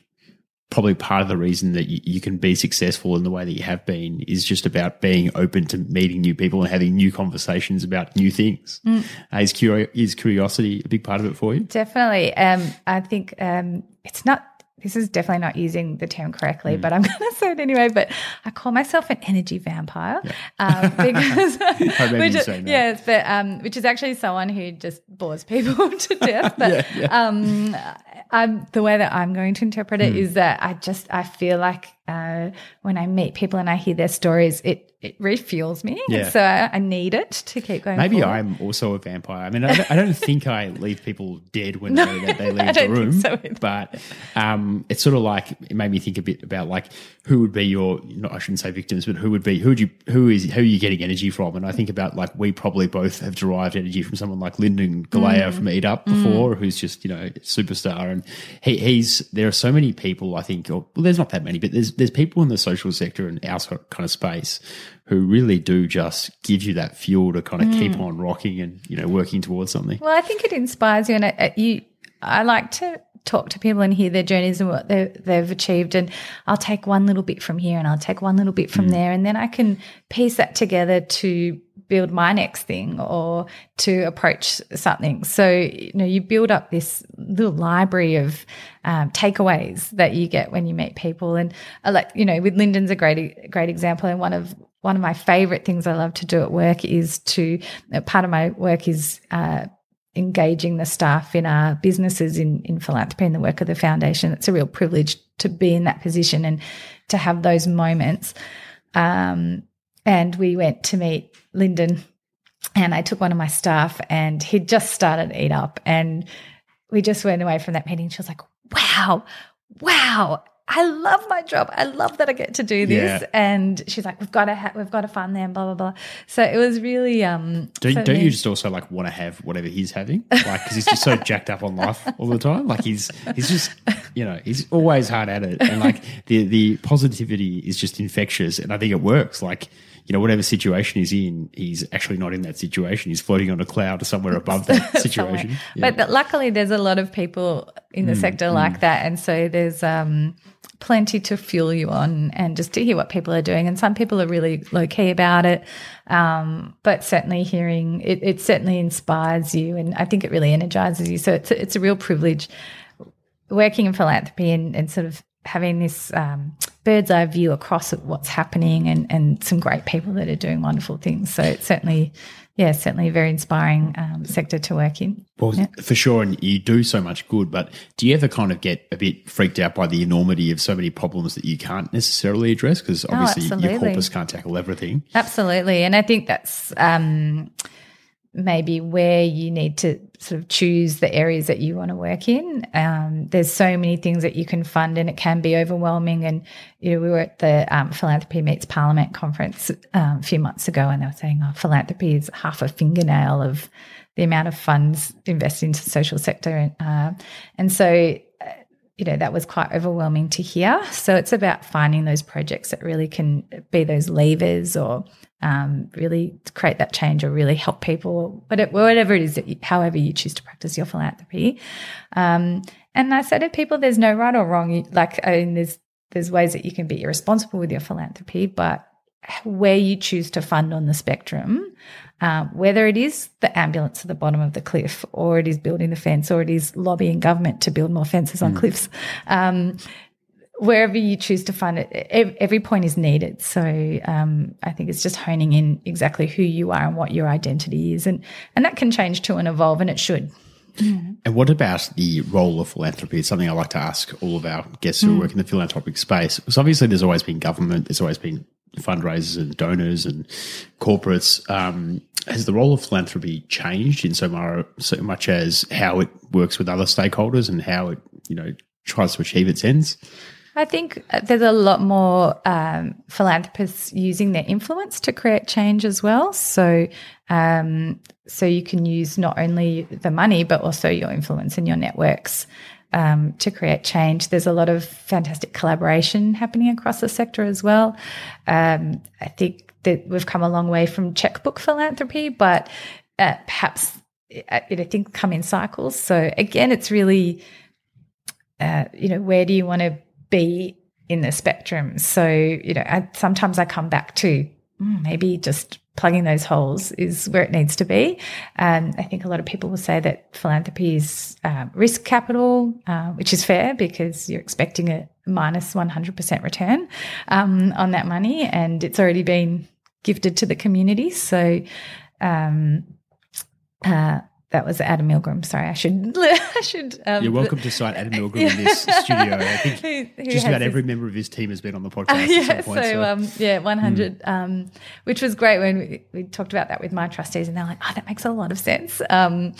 probably 0.76 0.94
part 0.94 1.22
of 1.22 1.30
the 1.30 1.38
reason 1.38 1.72
that 1.72 1.88
you, 1.88 2.02
you 2.04 2.20
can 2.20 2.36
be 2.36 2.54
successful 2.54 3.16
in 3.16 3.24
the 3.24 3.32
way 3.32 3.46
that 3.46 3.54
you 3.54 3.64
have 3.64 3.86
been 3.86 4.20
is 4.28 4.44
just 4.44 4.66
about 4.66 5.00
being 5.00 5.32
open 5.34 5.66
to 5.66 5.78
meeting 5.78 6.20
new 6.20 6.36
people 6.36 6.62
and 6.62 6.70
having 6.70 6.94
new 6.94 7.14
conversations 7.14 7.84
about 7.86 8.14
new 8.18 8.30
things. 8.30 8.82
Uh, 8.86 9.38
is, 9.40 9.54
curi- 9.54 9.88
is 9.94 10.14
curiosity 10.16 10.82
a 10.84 10.88
big 10.90 11.02
part 11.04 11.22
of 11.22 11.28
it 11.28 11.38
for 11.38 11.54
you? 11.54 11.62
Definitely. 11.62 12.36
Um, 12.36 12.62
I 12.86 13.00
think 13.00 13.34
um, 13.40 13.84
it's 14.04 14.26
not. 14.26 14.46
This 14.84 14.96
is 14.98 15.10
definitely 15.10 15.40
not 15.40 15.56
using 15.56 15.98
the 15.98 16.06
term 16.06 16.32
correctly, 16.32 16.78
but 16.78 16.94
I'm 16.94 17.02
going 17.10 17.18
to 17.18 17.36
say 17.38 17.52
it 17.54 17.60
anyway. 17.60 17.90
But 17.90 18.12
I 18.44 18.52
call 18.52 18.72
myself 18.72 19.10
an 19.10 19.18
energy 19.24 19.58
vampire 19.58 20.22
um, 20.60 20.90
because, 20.98 21.58
which 22.12 22.36
is- 22.36 22.48
yes, 22.66 23.02
but 23.04 23.26
um, 23.26 23.64
which 23.64 23.78
is 23.78 23.86
actually 23.86 24.14
someone 24.14 24.48
who 24.50 24.72
just 24.74 25.02
bores 25.08 25.44
people 25.44 25.90
to 25.98 26.16
death. 26.16 26.54
But 26.58 26.86
um, 28.16 28.24
I'm, 28.32 28.68
the 28.72 28.82
way 28.84 28.98
that 28.98 29.14
I'm 29.14 29.34
going 29.34 29.54
to 29.56 29.66
interpret 29.66 30.02
Hmm. 30.02 30.08
it 30.08 30.16
is 30.16 30.34
that 30.34 30.62
I 30.64 30.74
just 30.74 31.08
I 31.14 31.24
feel 31.24 31.58
like 31.58 31.88
uh, 32.08 32.52
when 32.84 32.98
I 32.98 33.08
meet 33.08 33.34
people 33.34 33.58
and 33.60 33.70
I 33.70 33.76
hear 33.78 33.96
their 33.96 34.08
stories, 34.08 34.62
it 34.64 34.92
it 35.02 35.20
refuels 35.20 35.84
me. 35.84 36.02
Yeah. 36.08 36.30
so 36.30 36.40
I, 36.40 36.68
I 36.74 36.80
need 36.80 37.14
it 37.14 37.30
to 37.30 37.62
keep 37.62 37.84
going. 37.84 37.98
Maybe 37.98 38.22
forward. 38.22 38.34
I'm 38.34 38.58
also 38.60 38.96
a 38.96 39.00
vampire. 39.00 39.46
I 39.46 39.50
mean, 39.52 39.64
I 39.64 39.76
don't, 39.76 39.92
I 39.92 39.96
don't 39.96 40.14
think 40.16 40.48
I 40.48 40.70
leave 40.70 41.04
people 41.04 41.42
dead 41.52 41.76
when 41.76 41.94
they, 41.96 42.34
they 42.34 42.52
leave 42.52 42.74
the 42.74 42.90
room. 42.90 43.12
so 43.22 43.38
but 43.60 44.02
um, 44.36 44.84
it's 44.90 45.04
sort 45.04 45.16
of 45.16 45.22
like 45.22 45.52
it 45.70 45.76
made 45.76 45.92
me 45.92 46.00
think 46.00 46.18
a 46.18 46.24
bit 46.24 46.42
about 46.42 46.68
like 46.68 46.86
who 47.26 47.40
would 47.42 47.52
be 47.52 47.66
your. 47.66 48.00
Not, 48.04 48.32
I 48.34 48.40
shouldn't 48.40 48.60
say 48.60 48.72
victims, 48.72 49.06
but 49.06 49.16
who 49.16 49.30
would 49.32 49.44
be 49.44 49.60
who 49.60 49.70
would 49.70 49.80
you 49.80 49.90
who 50.10 50.28
is 50.30 50.46
who 50.52 50.62
are 50.62 50.64
you 50.64 50.80
getting 50.80 51.02
energy 51.04 51.30
from? 51.30 51.56
And 51.56 51.66
I 51.68 51.72
think 51.72 51.90
about 51.90 52.16
like 52.16 52.30
we 52.36 52.52
probably 52.52 52.88
both 52.88 53.20
have 53.22 53.36
derived 53.36 53.76
energy 53.76 54.02
from 54.02 54.16
someone 54.16 54.40
like 54.40 54.58
Lyndon 54.60 55.06
Galea 55.08 55.50
Mm. 55.50 55.54
from 55.54 55.70
Eat 55.70 55.86
Up 55.86 56.06
before, 56.06 56.56
who's 56.56 56.78
just 56.80 57.04
you 57.04 57.10
know 57.10 57.30
superstar, 57.42 58.05
and 58.10 58.24
he, 58.62 58.78
he's 58.78 59.20
there 59.32 59.48
are 59.48 59.52
so 59.52 59.72
many 59.72 59.94
people. 59.94 60.36
I 60.36 60.42
think, 60.42 60.70
or, 60.70 60.86
well, 60.96 61.04
there's 61.04 61.18
not 61.18 61.30
that 61.30 61.44
many, 61.44 61.60
but 61.60 61.72
there's 61.72 61.94
there's 61.94 62.12
people 62.12 62.44
in 62.44 62.50
the 62.50 62.58
social 62.58 62.92
sector 62.92 63.28
and 63.28 63.44
our 63.46 63.60
kind 63.60 64.04
of 64.06 64.12
space 64.12 64.60
who 65.06 65.26
really 65.26 65.60
do 65.60 65.88
just 65.88 66.32
give 66.44 66.64
you 66.64 66.74
that 66.74 66.98
fuel 66.98 67.34
to 67.34 67.42
kind 67.42 67.62
of 67.62 67.70
Mm. 67.70 67.80
keep 67.80 68.00
on 68.00 68.18
rocking 68.18 68.60
and 68.62 68.80
you 68.88 68.98
know 68.98 69.08
working 69.08 69.42
towards 69.42 69.72
something. 69.72 70.00
Well, 70.02 70.16
I 70.16 70.22
think 70.22 70.44
it 70.44 70.54
inspires 70.54 71.10
you, 71.10 71.16
and 71.16 71.26
it, 71.26 71.36
it- 71.38 71.58
you. 71.58 71.82
I 72.22 72.44
like 72.44 72.72
to 72.72 73.00
talk 73.26 73.50
to 73.50 73.60
people 73.60 73.82
and 73.82 73.94
hear 73.94 74.10
their 74.10 74.24
journeys 74.24 74.62
and 74.62 74.70
what 74.70 74.88
they've 74.88 75.52
achieved. 75.52 75.96
And 75.96 76.12
I'll 76.48 76.58
take 76.58 76.88
one 76.88 77.06
little 77.06 77.24
bit 77.24 77.42
from 77.42 77.58
here 77.58 77.78
and 77.78 77.88
I'll 77.88 77.98
take 77.98 78.22
one 78.22 78.38
little 78.38 78.54
bit 78.54 78.72
from 78.72 78.88
mm. 78.88 78.92
there. 78.92 79.12
And 79.12 79.26
then 79.26 79.36
I 79.36 79.48
can 79.48 79.80
piece 80.10 80.38
that 80.38 80.56
together 80.56 81.02
to 81.02 81.60
build 81.88 82.12
my 82.12 82.34
next 82.34 82.64
thing 82.64 83.00
or 83.00 83.46
to 83.78 84.04
approach 84.04 84.62
something. 84.74 85.24
So, 85.24 85.50
you 85.50 85.92
know, 85.94 86.06
you 86.06 86.22
build 86.22 86.52
up 86.52 86.72
this 86.72 87.04
little 87.18 87.54
library 87.54 88.16
of 88.16 88.46
um, 88.84 89.12
takeaways 89.12 89.90
that 89.92 90.14
you 90.14 90.28
get 90.28 90.52
when 90.52 90.66
you 90.68 90.74
meet 90.74 90.96
people. 90.96 91.36
And 91.36 91.54
uh, 91.84 91.92
like, 91.92 92.12
you 92.16 92.26
know, 92.26 92.42
with 92.42 92.56
Lyndon's 92.56 92.92
a 92.92 92.96
great, 92.96 93.52
great 93.52 93.70
example. 93.70 94.10
And 94.10 94.20
one 94.20 94.34
of, 94.34 94.56
one 94.82 94.96
of 94.96 95.02
my 95.02 95.14
favorite 95.14 95.66
things 95.66 95.88
I 95.88 95.94
love 95.94 96.14
to 96.16 96.26
do 96.26 96.42
at 96.42 96.52
work 96.52 96.86
is 96.86 97.20
to, 97.20 97.60
uh, 97.94 98.02
part 98.02 98.26
of 98.26 98.32
my 98.32 98.50
work 98.50 98.88
is, 98.88 99.22
uh, 99.32 99.66
engaging 100.18 100.78
the 100.78 100.86
staff 100.86 101.36
in 101.36 101.46
our 101.46 101.76
businesses 101.76 102.38
in, 102.38 102.62
in 102.64 102.80
philanthropy 102.80 103.26
and 103.26 103.36
the 103.36 103.40
work 103.40 103.60
of 103.60 103.68
the 103.68 103.76
foundation. 103.76 104.32
It's 104.32 104.48
a 104.48 104.54
real 104.54 104.66
privilege 104.66 105.18
to 105.40 105.50
be 105.50 105.76
in 105.76 105.84
that 105.84 106.02
position 106.02 106.46
and 106.46 106.62
to 107.10 107.18
have 107.18 107.44
those 107.44 107.68
moments. 107.68 108.34
Um, 108.94 109.64
and 110.06 110.36
we 110.36 110.56
went 110.56 110.84
to 110.84 110.98
meet 110.98 111.36
Lyndon 111.54 112.04
and 112.76 112.94
I 112.94 113.02
took 113.02 113.20
one 113.20 113.32
of 113.32 113.38
my 113.38 113.48
staff 113.48 114.00
and 114.10 114.42
he'd 114.42 114.68
just 114.68 114.94
started 114.94 115.32
Eat 115.36 115.52
Up 115.52 115.80
and 115.86 116.26
we 116.92 117.02
just 117.02 117.26
went 117.26 117.42
away 117.42 117.60
from 117.60 117.74
that 117.74 117.86
meeting. 117.86 118.10
She 118.10 118.18
was 118.18 118.28
like, 118.28 118.42
wow, 118.72 119.24
wow. 119.82 120.44
I 120.68 120.84
love 120.84 121.24
my 121.30 121.44
job. 121.44 121.70
I 121.74 121.84
love 121.84 122.18
that 122.18 122.28
I 122.28 122.34
get 122.34 122.56
to 122.56 122.64
do 122.64 122.88
this. 122.88 123.22
Yeah. 123.22 123.28
And 123.34 123.84
she's 123.88 124.04
like, 124.04 124.20
we've 124.20 124.32
got 124.32 124.46
to, 124.46 124.56
ha- 124.56 124.72
we've 124.76 124.90
got 124.90 125.02
to 125.02 125.08
fund 125.08 125.36
them, 125.36 125.54
blah, 125.54 125.66
blah, 125.66 125.76
blah. 125.76 125.94
So 126.26 126.42
it 126.42 126.58
was 126.58 126.82
really, 126.82 127.24
um, 127.24 127.70
don't, 127.82 128.04
don't 128.04 128.20
you 128.20 128.32
just 128.32 128.48
also 128.48 128.72
like 128.72 128.90
want 128.90 129.08
to 129.08 129.12
have 129.12 129.38
whatever 129.40 129.68
he's 129.68 129.92
having? 129.92 130.24
Like, 130.32 130.64
cause 130.64 130.74
he's 130.74 130.86
just 130.86 131.04
so 131.04 131.18
jacked 131.18 131.52
up 131.52 131.62
on 131.62 131.76
life 131.76 132.08
all 132.18 132.26
the 132.26 132.40
time. 132.40 132.68
Like 132.68 132.84
he's, 132.84 133.12
he's 133.36 133.48
just, 133.48 133.76
you 134.16 134.26
know, 134.26 134.40
he's 134.44 134.68
always 134.72 135.08
hard 135.08 135.30
at 135.30 135.44
it. 135.44 135.62
And 135.62 135.80
like 135.80 136.02
the, 136.26 136.46
the 136.46 136.78
positivity 136.78 137.60
is 137.60 137.78
just 137.78 138.00
infectious. 138.00 138.58
And 138.58 138.74
I 138.74 138.80
think 138.80 138.92
it 138.92 139.02
works. 139.02 139.44
Like, 139.44 139.70
you 140.06 140.14
know, 140.14 140.20
whatever 140.20 140.44
situation 140.44 141.00
he's 141.00 141.12
in, 141.12 141.50
he's 141.54 141.84
actually 141.92 142.18
not 142.18 142.34
in 142.34 142.44
that 142.44 142.58
situation. 142.58 143.10
He's 143.10 143.22
floating 143.22 143.50
on 143.50 143.60
a 143.60 143.66
cloud 143.66 144.02
or 144.02 144.06
somewhere 144.06 144.36
above 144.36 144.68
that 144.68 144.98
situation. 145.02 145.58
Yeah. 145.76 145.92
But 145.92 146.12
luckily, 146.12 146.52
there's 146.52 146.72
a 146.72 146.78
lot 146.78 147.00
of 147.00 147.12
people 147.12 147.74
in 147.92 148.06
the 148.06 148.14
mm, 148.14 148.22
sector 148.22 148.46
mm. 148.46 148.54
like 148.54 148.82
that. 148.82 149.06
And 149.06 149.20
so 149.20 149.48
there's, 149.48 149.82
um, 149.82 150.36
plenty 150.80 151.20
to 151.20 151.38
fuel 151.38 151.74
you 151.74 151.90
on 151.90 152.32
and 152.32 152.56
just 152.56 152.74
to 152.74 152.84
hear 152.84 152.96
what 152.96 153.10
people 153.10 153.34
are 153.34 153.42
doing. 153.42 153.68
And 153.68 153.80
some 153.80 153.96
people 153.96 154.22
are 154.22 154.28
really 154.28 154.64
low 154.72 154.86
key 154.88 155.10
about 155.10 155.46
it. 155.46 155.64
Um, 156.08 156.76
but 156.84 157.04
certainly 157.04 157.44
hearing 157.44 158.02
it, 158.02 158.20
it 158.22 158.42
certainly 158.42 158.78
inspires 158.78 159.56
you. 159.56 159.78
And 159.78 159.96
I 159.96 160.06
think 160.06 160.24
it 160.24 160.32
really 160.32 160.54
energizes 160.54 161.10
you. 161.10 161.18
So 161.18 161.34
it's, 161.34 161.52
a, 161.52 161.62
it's 161.62 161.76
a 161.76 161.80
real 161.80 161.96
privilege 161.96 162.50
working 163.50 163.86
in 163.86 163.94
philanthropy 163.94 164.52
and, 164.52 164.76
and 164.76 164.92
sort 164.92 165.06
of 165.06 165.24
having 165.46 165.80
this 165.80 166.14
um, 166.14 166.56
bird's 166.84 167.12
eye 167.12 167.26
view 167.26 167.52
across 167.52 167.92
what's 167.92 168.28
happening 168.28 168.88
and, 168.88 169.12
and 169.12 169.44
some 169.44 169.60
great 169.60 169.86
people 169.86 170.14
that 170.14 170.28
are 170.28 170.36
doing 170.36 170.62
wonderful 170.62 170.98
things. 170.98 171.34
So 171.34 171.44
it's 171.44 171.66
certainly, 171.66 172.14
yeah, 172.56 172.72
certainly 172.72 173.10
a 173.10 173.12
very 173.12 173.30
inspiring 173.30 173.94
um, 173.98 174.26
sector 174.26 174.60
to 174.60 174.76
work 174.76 175.02
in. 175.02 175.26
Well, 175.40 175.54
yeah. 175.56 175.68
for 175.82 175.96
sure. 175.96 176.22
And 176.24 176.42
you 176.44 176.60
do 176.60 176.84
so 176.84 177.02
much 177.02 177.28
good, 177.28 177.52
but 177.52 177.70
do 177.98 178.08
you 178.08 178.14
ever 178.14 178.28
kind 178.28 178.52
of 178.52 178.62
get 178.62 178.88
a 178.92 178.98
bit 178.98 179.30
freaked 179.30 179.60
out 179.60 179.76
by 179.76 179.88
the 179.88 180.02
enormity 180.02 180.52
of 180.52 180.62
so 180.62 180.76
many 180.76 180.90
problems 180.90 181.36
that 181.36 181.46
you 181.46 181.58
can't 181.58 181.92
necessarily 181.92 182.52
address? 182.52 182.82
Because 182.82 183.06
oh, 183.06 183.10
obviously 183.12 183.56
oh, 183.56 183.60
your 183.60 183.80
corpus 183.80 184.10
can't 184.10 184.30
tackle 184.30 184.58
everything. 184.58 185.04
Absolutely. 185.14 185.84
And 185.84 185.96
I 185.96 186.02
think 186.02 186.28
that's, 186.28 186.74
um, 186.78 187.52
maybe 188.36 188.82
where 188.82 189.24
you 189.24 189.50
need 189.50 189.78
to 189.78 190.00
sort 190.20 190.42
of 190.42 190.48
choose 190.50 191.00
the 191.00 191.14
areas 191.14 191.48
that 191.48 191.60
you 191.60 191.76
want 191.76 191.90
to 191.90 191.96
work 191.96 192.28
in. 192.28 192.68
Um, 192.74 193.28
there's 193.30 193.52
so 193.52 193.78
many 193.78 193.96
things 193.98 194.24
that 194.24 194.36
you 194.36 194.46
can 194.46 194.64
fund, 194.64 194.98
and 194.98 195.10
it 195.10 195.18
can 195.18 195.42
be 195.42 195.56
overwhelming. 195.56 196.26
And 196.26 196.44
you 196.80 196.92
know, 196.92 197.00
we 197.00 197.10
were 197.10 197.20
at 197.20 197.40
the 197.40 197.66
um, 197.76 197.92
Philanthropy 197.92 198.42
Meets 198.42 198.66
Parliament 198.66 199.14
conference 199.14 199.72
um, 199.94 200.20
a 200.20 200.24
few 200.24 200.40
months 200.40 200.68
ago, 200.68 200.90
and 200.90 201.02
they 201.02 201.06
were 201.08 201.14
saying, 201.14 201.42
"Oh, 201.44 201.54
philanthropy 201.54 202.16
is 202.16 202.30
half 202.34 202.62
a 202.62 202.68
fingernail 202.68 203.42
of 203.42 203.70
the 204.16 204.24
amount 204.24 204.48
of 204.48 204.58
funds 204.58 205.14
invested 205.26 205.68
into 205.68 205.84
the 205.84 205.90
social 205.90 206.18
sector," 206.18 206.56
and, 206.56 206.76
uh, 206.80 207.14
and 207.58 207.72
so. 207.72 208.20
Uh, 208.42 208.52
you 208.98 209.04
know, 209.04 209.18
that 209.18 209.34
was 209.34 209.46
quite 209.46 209.74
overwhelming 209.74 210.30
to 210.30 210.42
hear. 210.42 210.82
So 210.86 211.18
it's 211.18 211.34
about 211.34 211.66
finding 211.66 212.06
those 212.06 212.22
projects 212.22 212.72
that 212.72 212.82
really 212.82 213.10
can 213.10 213.44
be 213.70 213.84
those 213.84 214.08
levers 214.08 214.78
or 214.78 215.04
um, 215.42 215.90
really 215.96 216.40
create 216.54 216.80
that 216.80 216.94
change 216.94 217.24
or 217.24 217.32
really 217.32 217.56
help 217.56 217.82
people, 217.82 218.44
whatever 218.48 219.14
it 219.14 219.22
is 219.22 219.36
that 219.36 219.48
you, 219.48 219.58
however 219.62 219.98
you 219.98 220.14
choose 220.14 220.34
to 220.36 220.44
practice 220.44 220.78
your 220.78 220.86
philanthropy. 220.86 221.60
Um, 222.16 222.64
and 222.94 223.14
I 223.14 223.22
say 223.22 223.40
to 223.40 223.50
people, 223.50 223.78
there's 223.78 223.98
no 223.98 224.14
right 224.14 224.36
or 224.36 224.46
wrong. 224.46 224.88
Like, 224.92 225.26
I 225.26 225.38
mean, 225.38 225.54
there's 225.54 225.78
there's 226.12 226.32
ways 226.32 226.54
that 226.54 226.64
you 226.64 226.72
can 226.72 226.88
be 226.88 227.02
irresponsible 227.02 227.60
with 227.60 227.72
your 227.72 227.82
philanthropy, 227.82 228.46
but 228.46 228.88
where 229.44 229.76
you 229.76 229.98
choose 229.98 230.32
to 230.32 230.42
fund 230.42 230.74
on 230.74 230.86
the 230.86 230.94
spectrum, 230.94 231.76
um, 232.22 232.50
whether 232.54 232.88
it 232.88 232.96
is 232.96 233.30
the 233.42 233.58
ambulance 233.58 234.02
at 234.02 234.08
the 234.08 234.16
bottom 234.16 234.40
of 234.40 234.54
the 234.54 234.62
cliff, 234.62 235.04
or 235.12 235.40
it 235.40 235.48
is 235.48 235.58
building 235.58 235.90
the 235.90 235.96
fence, 235.96 236.32
or 236.32 236.42
it 236.42 236.50
is 236.50 236.76
lobbying 236.78 237.20
government 237.20 237.62
to 237.62 237.72
build 237.72 237.92
more 237.92 238.06
fences 238.06 238.42
on 238.42 238.54
mm. 238.54 238.58
cliffs, 238.58 238.88
um, 239.28 239.78
wherever 240.60 240.98
you 240.98 241.16
choose 241.18 241.44
to 241.46 241.54
find 241.54 241.80
it, 241.80 241.90
every 242.40 242.60
point 242.60 242.86
is 242.86 242.98
needed. 242.98 243.42
So 243.42 244.00
um, 244.06 244.56
I 244.64 244.72
think 244.72 244.90
it's 244.90 245.04
just 245.04 245.16
honing 245.16 245.54
in 245.54 245.82
exactly 245.86 246.28
who 246.28 246.44
you 246.44 246.72
are 246.72 246.88
and 246.88 246.96
what 246.96 247.12
your 247.12 247.28
identity 247.28 247.94
is, 247.94 248.08
and 248.08 248.24
and 248.56 248.66
that 248.66 248.76
can 248.76 248.92
change 248.92 249.22
too 249.22 249.38
and 249.38 249.48
evolve, 249.48 249.82
and 249.82 249.90
it 249.90 250.00
should. 250.00 250.32
And 250.78 251.18
what 251.36 251.50
about 251.50 251.90
the 251.96 252.22
role 252.22 252.60
of 252.60 252.68
philanthropy? 252.70 253.20
It's 253.20 253.30
something 253.30 253.48
I 253.48 253.54
like 253.54 253.70
to 253.70 253.78
ask 253.78 254.12
all 254.22 254.36
of 254.36 254.46
our 254.46 254.66
guests 254.82 255.02
who 255.02 255.16
mm. 255.16 255.20
work 255.22 255.32
in 255.32 255.38
the 255.38 255.46
philanthropic 255.46 255.98
space. 255.98 256.40
Because 256.40 256.58
obviously, 256.58 256.88
there's 256.88 257.04
always 257.04 257.24
been 257.24 257.40
government, 257.40 257.88
there's 257.88 258.02
always 258.02 258.18
been 258.18 258.46
fundraisers 258.78 259.38
and 259.38 259.56
donors 259.56 260.06
and 260.06 260.28
corporates. 260.82 261.50
Um, 261.50 262.02
has 262.28 262.46
the 262.46 262.54
role 262.54 262.74
of 262.74 262.84
philanthropy 262.84 263.42
changed 263.48 264.04
in 264.04 264.14
so, 264.14 264.28
more, 264.28 264.66
so 264.80 264.98
much 265.02 265.30
as 265.30 265.64
how 265.72 266.00
it 266.00 266.10
works 266.32 266.58
with 266.58 266.68
other 266.68 266.86
stakeholders 266.86 267.48
and 267.48 267.62
how 267.62 267.90
it, 267.90 268.00
you 268.28 268.36
know, 268.36 268.54
tries 268.84 269.16
to 269.16 269.22
achieve 269.22 269.48
its 269.48 269.64
ends? 269.64 269.98
I 270.56 270.64
think 270.64 271.04
there's 271.24 271.42
a 271.42 271.52
lot 271.52 271.82
more 271.82 272.40
um, 272.46 272.96
philanthropists 273.10 273.92
using 273.92 274.32
their 274.32 274.46
influence 274.48 275.02
to 275.02 275.12
create 275.12 275.48
change 275.48 275.84
as 275.84 276.02
well. 276.02 276.32
So, 276.32 276.88
um, 277.30 278.00
so 278.28 278.46
you 278.46 278.64
can 278.64 278.86
use 278.86 279.18
not 279.18 279.38
only 279.38 279.84
the 279.84 280.12
money 280.12 280.44
but 280.46 280.62
also 280.62 280.90
your 280.90 281.12
influence 281.12 281.58
and 281.58 281.68
your 281.68 281.76
networks 281.76 282.48
um, 282.94 283.34
to 283.40 283.52
create 283.52 283.84
change. 283.84 284.30
There's 284.30 284.48
a 284.48 284.54
lot 284.54 284.70
of 284.70 284.86
fantastic 284.86 285.52
collaboration 285.52 286.34
happening 286.34 286.70
across 286.70 287.02
the 287.02 287.10
sector 287.10 287.44
as 287.44 287.62
well. 287.62 287.98
Um, 288.48 289.02
I 289.20 289.28
think 289.28 289.74
that 289.84 290.08
we've 290.08 290.26
come 290.26 290.42
a 290.42 290.50
long 290.50 290.70
way 290.70 290.86
from 290.86 291.14
checkbook 291.14 291.60
philanthropy, 291.60 292.30
but 292.30 292.70
uh, 293.20 293.36
perhaps 293.46 293.92
it, 294.30 294.46
uh, 294.50 294.62
I 294.70 294.84
think 294.86 295.14
come 295.14 295.34
in 295.34 295.44
cycles. 295.44 296.00
So 296.00 296.32
again, 296.38 296.72
it's 296.72 296.90
really. 296.92 297.44
Uh, 298.58 298.86
you 298.94 299.10
know, 299.10 299.20
where 299.20 299.44
do 299.44 299.52
you 299.52 299.66
want 299.66 299.82
to 299.82 299.98
be 300.30 300.78
in 301.08 301.22
the 301.22 301.32
spectrum. 301.32 301.98
So, 301.98 302.28
you 302.28 302.74
know, 302.74 302.84
I, 302.86 303.10
sometimes 303.14 303.60
I 303.60 303.66
come 303.66 303.90
back 303.90 304.16
to 304.16 304.50
mm, 304.82 305.02
maybe 305.04 305.38
just 305.38 305.80
plugging 305.96 306.26
those 306.26 306.44
holes 306.44 306.92
is 306.94 307.30
where 307.30 307.44
it 307.44 307.52
needs 307.52 307.76
to 307.78 307.86
be. 307.86 308.20
And 308.58 308.94
I 308.98 309.04
think 309.04 309.24
a 309.24 309.28
lot 309.28 309.40
of 309.40 309.46
people 309.46 309.70
will 309.70 309.78
say 309.78 310.00
that 310.02 310.36
philanthropy 310.36 310.96
is 310.96 311.38
uh, 311.44 311.68
risk 311.74 312.04
capital, 312.04 312.74
uh, 312.88 313.12
which 313.12 313.32
is 313.32 313.46
fair 313.46 313.74
because 313.74 314.30
you're 314.30 314.42
expecting 314.42 314.90
a 314.90 315.08
minus 315.26 315.74
100% 315.74 316.44
return 316.44 316.88
um, 317.30 317.72
on 317.74 317.92
that 317.92 318.08
money 318.08 318.44
and 318.44 318.84
it's 318.84 319.00
already 319.00 319.24
been 319.24 319.68
gifted 320.04 320.38
to 320.38 320.46
the 320.46 320.56
community. 320.56 321.10
So, 321.10 321.62
um, 322.20 322.84
uh, 323.86 324.20
that 324.56 324.66
was 324.66 324.80
Adam 324.80 325.10
Milgram. 325.10 325.44
Sorry, 325.44 325.68
I 325.68 325.74
should. 325.74 326.18
I 326.18 326.62
should. 326.62 327.02
Um, 327.06 327.24
You're 327.24 327.34
welcome 327.34 327.60
to 327.60 327.70
cite 327.70 327.96
Adam 327.98 328.14
Milgram 328.14 328.50
in 328.50 328.64
this 328.64 328.82
studio. 329.04 329.36
I 329.36 329.58
think 329.58 329.80
who, 329.82 330.24
who 330.24 330.32
just 330.32 330.48
about 330.48 330.62
every 330.62 330.82
member 330.82 331.08
of 331.08 331.14
his 331.14 331.28
team 331.28 331.50
has 331.50 331.60
been 331.60 331.76
on 331.76 331.84
the 331.84 331.90
podcast. 331.96 332.24
Uh, 332.24 332.32
yeah, 332.32 332.62
point, 332.62 332.84
so, 332.84 332.92
so. 332.92 333.04
Um, 333.04 333.28
yeah, 333.38 333.58
100, 333.58 334.20
mm. 334.20 334.28
um, 334.28 334.72
which 335.04 335.22
was 335.22 335.36
great 335.36 335.60
when 335.60 335.78
we, 335.78 336.06
we, 336.14 336.24
talked 336.24 336.54
about 336.54 336.70
that 336.70 336.80
with 336.80 336.94
my 336.94 337.10
trustees, 337.10 337.50
and 337.50 337.58
they're 337.58 337.66
like, 337.66 337.80
"Oh, 337.84 337.92
that 337.96 338.08
makes 338.08 338.24
a 338.24 338.32
lot 338.32 338.54
of 338.54 338.58
sense." 338.58 339.02
Um, 339.10 339.54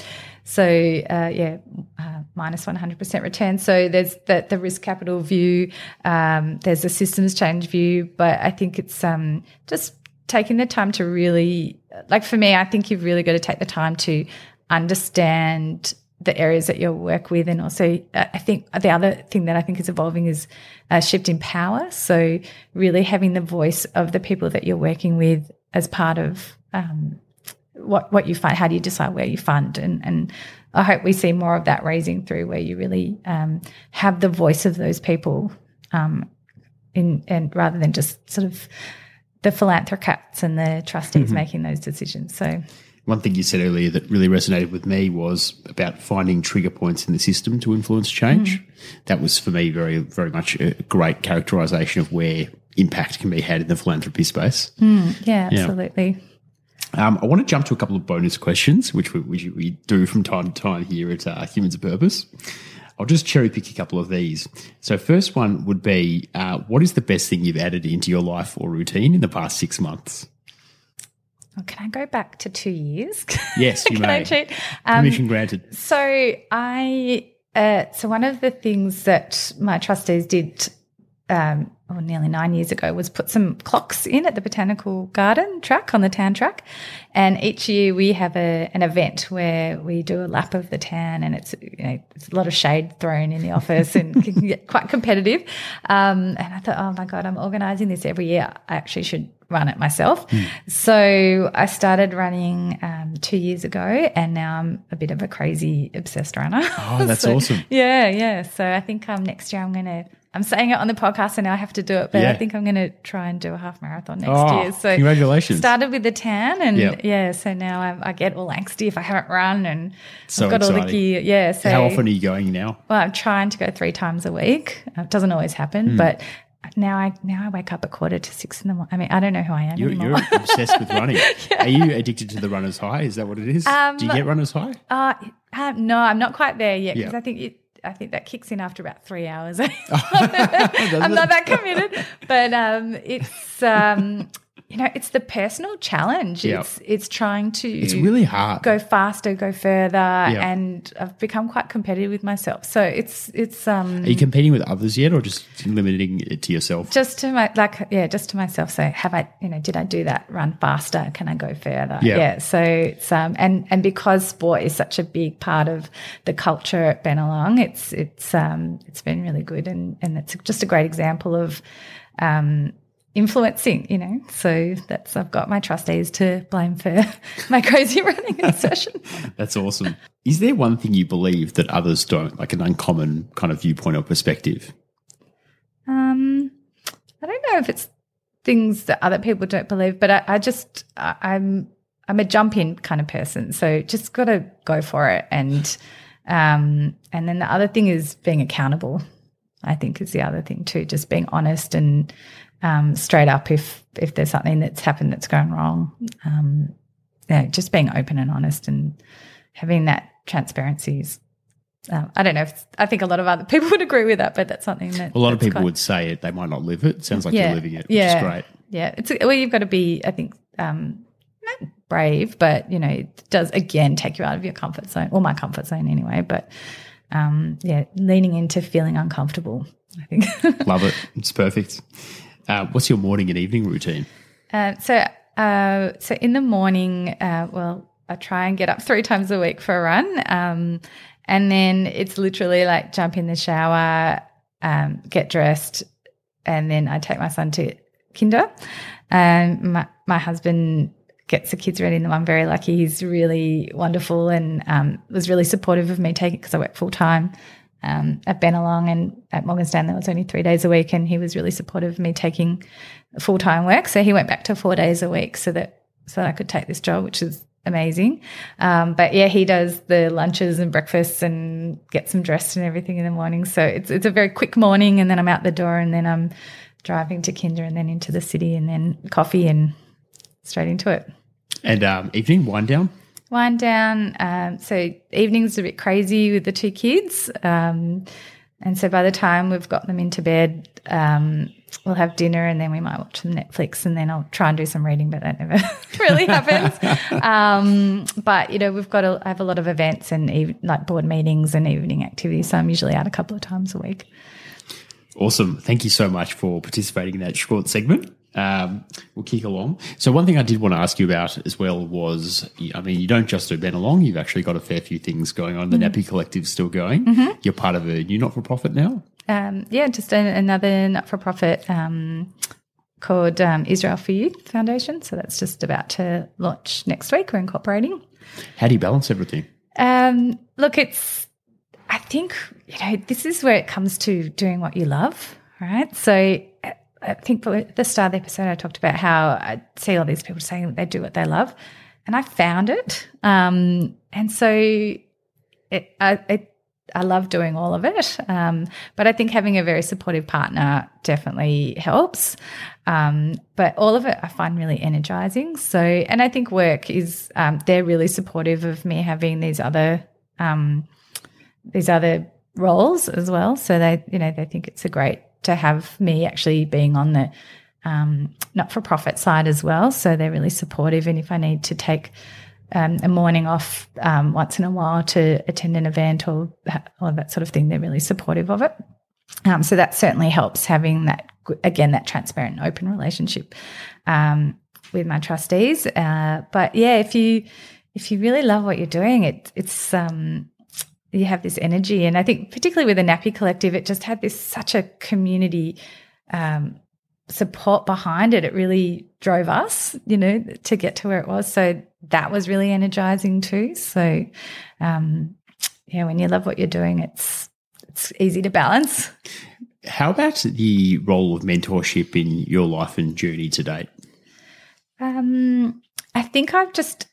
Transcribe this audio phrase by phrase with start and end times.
[0.46, 1.58] so uh, yeah,
[2.00, 3.58] uh, minus 100% return.
[3.58, 5.72] So there's the, the risk capital view.
[6.06, 9.94] Um, there's a systems change view, but I think it's um, just
[10.28, 11.80] taking the time to really,
[12.10, 14.26] like for me, I think you've really got to take the time to
[14.70, 17.48] understand the areas that you work with.
[17.48, 20.48] And also, uh, I think the other thing that I think is evolving is
[20.90, 21.90] a shift in power.
[21.92, 22.40] So,
[22.74, 27.20] really having the voice of the people that you're working with as part of um,
[27.74, 28.58] what what you fund.
[28.58, 29.78] How do you decide where you fund?
[29.78, 30.32] And and
[30.74, 33.62] I hope we see more of that raising through where you really um,
[33.92, 35.52] have the voice of those people,
[35.92, 36.30] um,
[36.94, 38.68] in and rather than just sort of
[39.42, 42.36] the philanthropists and the trustees making those decisions.
[42.36, 42.64] So
[43.06, 47.06] One thing you said earlier that really resonated with me was about finding trigger points
[47.06, 48.64] in the system to influence change.
[49.06, 52.48] That was for me very, very much a great characterization of where
[52.78, 54.72] impact can be had in the philanthropy space.
[55.24, 56.18] yeah, absolutely.
[56.96, 59.72] Um, I want to jump to a couple of bonus questions, which we, which we
[59.86, 62.26] do from time to time here at uh, Humans of Purpose.
[62.98, 64.48] I'll just cherry pick a couple of these.
[64.80, 68.22] So, first one would be uh, what is the best thing you've added into your
[68.22, 70.28] life or routine in the past six months?
[71.58, 73.26] Oh, can I go back to two years?
[73.58, 74.26] Yes, you can I may.
[74.26, 74.52] cheat?
[74.86, 75.74] Um, Permission granted.
[75.74, 75.96] So
[76.52, 80.68] I, uh, so one of the things that my trustees did,
[81.30, 85.62] um, oh, nearly nine years ago, was put some clocks in at the botanical garden
[85.62, 86.64] track on the Tan track,
[87.14, 90.78] and each year we have a an event where we do a lap of the
[90.78, 94.24] Tan, and it's you know it's a lot of shade thrown in the office and
[94.24, 95.42] can get quite competitive.
[95.90, 98.52] Um, and I thought, oh my god, I'm organising this every year.
[98.68, 100.26] I actually should run it myself.
[100.68, 105.28] So I started running um, two years ago, and now I'm a bit of a
[105.28, 106.62] crazy obsessed runner.
[106.64, 107.64] Oh, that's So, awesome.
[107.70, 108.42] Yeah, yeah.
[108.44, 110.06] So I think um, next year I'm going to.
[110.36, 112.12] I'm saying it on the podcast, and now I have to do it.
[112.12, 112.32] But Yeah.
[112.32, 114.72] I think I'm going to try and do a half marathon next Oh, year.
[114.74, 115.60] So congratulations.
[115.60, 117.02] Started with the tan, and Yep.
[117.04, 117.32] yeah.
[117.32, 119.94] So now I, I get all angsty if I haven't run, and
[120.28, 121.22] So I've got all the gear.
[121.22, 121.54] Yeah.
[121.54, 122.78] So How often are you going now?
[122.90, 124.84] well, I'm trying to go three times a week.
[124.98, 125.98] It doesn't always happen, Hmm.
[125.98, 126.22] but
[126.76, 128.90] now I now I wake up at quarter to six in the morning.
[128.92, 130.20] I mean, I don't know who I am You're, anymore.
[130.32, 131.18] you're obsessed with running.
[131.60, 133.04] Are you addicted to the runner's high?
[133.04, 133.66] Is that what it is?
[133.68, 134.74] Um, Do you get runner's high?
[134.90, 135.14] Uh,
[135.54, 137.18] uh, no, I'm not quite there yet because Yeah.
[137.18, 139.60] I think it, I think that kicks in after about three hours.
[139.92, 144.30] I'm not that committed, but um, it's um,
[144.68, 146.44] you know it's the personal challenge.
[146.44, 146.62] Yeah.
[146.62, 148.64] It's it's trying to It's really hard.
[148.64, 152.66] go faster, go further, and I've become quite competitive with myself.
[152.66, 156.54] So it's it's um, Are you competing with others yet, or just limiting it to
[156.54, 156.90] yourself?
[156.90, 159.84] just to my like yeah just to myself so have i you know did i
[159.84, 162.38] do that run faster can i go further Yeah.
[162.40, 165.90] so it's um and and because sport is such a big part of
[166.26, 170.64] the culture at Bennelong it's it's um it's been really good and and it's just
[170.64, 171.62] a great example of
[172.20, 172.74] um
[173.16, 177.04] influencing you know so that's i've got my trustees to blame for
[177.50, 178.94] my crazy running session
[179.38, 179.96] That's awesome.
[180.24, 183.98] Is there one thing you believe that others don't, like an uncommon kind of viewpoint
[183.98, 184.74] or perspective?
[185.88, 186.52] Um,
[187.22, 187.90] I don't know if it's
[188.44, 191.70] things that other people don't believe, but I, I just I, I'm
[192.08, 195.26] I'm a jump in kind of person, so just got to go for it.
[195.32, 195.78] And
[196.28, 199.02] um, and then the other thing is being accountable.
[199.64, 202.14] I think is the other thing too, just being honest and
[202.66, 205.92] um, straight up if if there's something that's happened that's gone wrong.
[206.26, 206.70] Um,
[207.30, 208.94] yeah, just being open and honest and
[209.54, 211.20] having that transparency is.
[211.92, 212.42] Um, I don't know.
[212.42, 214.92] If, I think a lot of other people would agree with that, but that's something
[214.94, 217.06] that A lot of people quite- would say it; they might not live it.
[217.06, 217.48] Sounds like Yeah.
[217.48, 218.18] you're living it, which Yeah.
[218.18, 218.46] is great.
[218.72, 221.06] Yeah, it's well, you've got to be, I think, um,
[221.46, 225.10] not brave, but you know, it does again take you out of your comfort zone,
[225.12, 226.22] or my comfort zone anyway.
[226.28, 226.50] But
[227.12, 229.68] um, yeah, leaning into feeling uncomfortable,
[230.02, 230.26] I think.
[230.68, 230.96] Love it.
[231.16, 231.82] It's perfect.
[232.48, 234.06] Uh, what's your morning and evening routine?
[234.54, 235.04] uh, so,
[235.38, 239.40] uh, so in the morning, uh, well, I try and get up three times a
[239.40, 240.82] week for a run, um,
[241.26, 244.22] and then it's literally like jump in the shower,
[244.62, 245.84] um, get dressed,
[246.46, 247.74] and then I take my son to
[248.14, 248.50] kinder.
[249.10, 250.94] And my, my husband
[251.28, 252.78] gets the kids ready, and I'm very lucky.
[252.78, 256.92] He's really wonderful and um, was really supportive of me taking because I work full
[256.92, 257.32] time
[257.86, 259.94] um, at Bennelong and at Morgan Stanley.
[259.94, 262.64] It was only three days a week, and he was really supportive of me taking
[263.20, 263.88] full time work.
[263.88, 266.50] So he went back to four days a week so that so that I could
[266.50, 268.22] take this job, which is amazing.
[268.60, 272.98] Um, but yeah, he does the lunches and breakfasts and gets them dressed and everything
[272.98, 273.46] in the morning.
[273.46, 276.08] So it's it's a very quick morning, and then I'm out the door, and then
[276.08, 276.32] I'm
[276.84, 279.74] driving to Kinder, and then into the city, and then coffee, and
[280.44, 281.10] straight into it.
[281.64, 282.90] And um, evening wind down.
[283.32, 284.16] Wind down.
[284.20, 287.30] Um, so evenings are a bit crazy with the two kids.
[287.44, 288.06] Um,
[288.62, 291.52] and so by the time we've got them into bed, um,
[291.86, 294.58] we'll have dinner and then we might watch some Netflix and then I'll try and
[294.58, 295.58] do some reading, but that never
[296.00, 296.78] really happens.
[297.24, 300.56] Um, but you know, we've got a, I have a lot of events and eve,
[300.64, 302.50] like board meetings and evening activities.
[302.50, 304.08] So I'm usually out a couple of times a week.
[305.16, 305.58] Awesome.
[305.58, 308.16] Thank you so much for participating in that short segment.
[308.36, 308.84] Um,
[309.16, 309.80] we'll kick along.
[309.98, 313.00] So, one thing I did want to ask you about as well was I mean,
[313.00, 315.70] you don't just do Bennelong, you've actually got a fair few things going on.
[315.70, 317.08] The Nappy Collective's still going.
[317.44, 319.04] You're part of a new not for profit now.
[319.28, 322.34] Um, yeah, just a, another not for profit um,
[323.00, 325.02] called um, Israel for Youth Foundation.
[325.02, 327.32] So that's just about to launch next week.
[327.32, 328.02] We're incorporating.
[328.58, 329.46] How do you balance everything?
[329.78, 331.28] Um, look, it's,
[331.90, 332.36] I think,
[332.68, 335.96] you know, this is where it comes to doing what you love, right?
[335.96, 336.42] So
[337.06, 340.06] I think at the start of the episode, I talked about how I see all
[340.06, 341.54] these people saying that they do what they love.
[342.08, 343.08] And I found it.
[343.24, 346.52] Um, and so it, I, it,
[346.94, 348.18] I love doing all of it.
[348.28, 352.38] Um, but I think having a very supportive partner definitely helps.
[352.86, 355.58] Um, but all of it I find really energizing.
[355.58, 360.04] So, and I think work is, um, they're really supportive of me having these other,
[360.38, 360.86] um,
[361.66, 363.56] these other roles as well.
[363.56, 367.14] So they, you know, they think it's a great to have me actually being on
[367.14, 367.32] the
[367.86, 369.92] um, not for profit side as well.
[369.92, 371.08] So they're really supportive.
[371.08, 372.12] And if I need to take
[372.74, 376.52] um, a morning off um, once in a while to attend an event or,
[377.00, 378.74] or that sort of thing, they're really supportive of it.
[379.46, 381.30] Um, so that certainly helps having that,
[381.64, 383.54] again, that transparent and open relationship
[384.08, 384.58] um,
[384.92, 385.86] with my trustees.
[385.86, 387.44] Uh, but yeah, if you,
[387.94, 390.50] if you really love what you're doing, it, it's, um,
[391.16, 392.06] you have this energy.
[392.06, 395.78] And I think particularly with the Nappy Collective, it just had this such a community
[396.32, 396.80] um,
[397.30, 398.44] support behind it.
[398.44, 401.52] It really drove us, you know, to get to where it was.
[401.52, 403.76] So that was really energizing too.
[403.76, 404.26] So
[404.80, 405.36] um,
[405.88, 407.50] yeah, when you love what you're doing, it's
[407.88, 409.10] it's easy to balance.
[409.86, 413.90] How about the role of mentorship in your life and journey to date?
[415.00, 415.82] Um,
[416.14, 417.08] I think I've just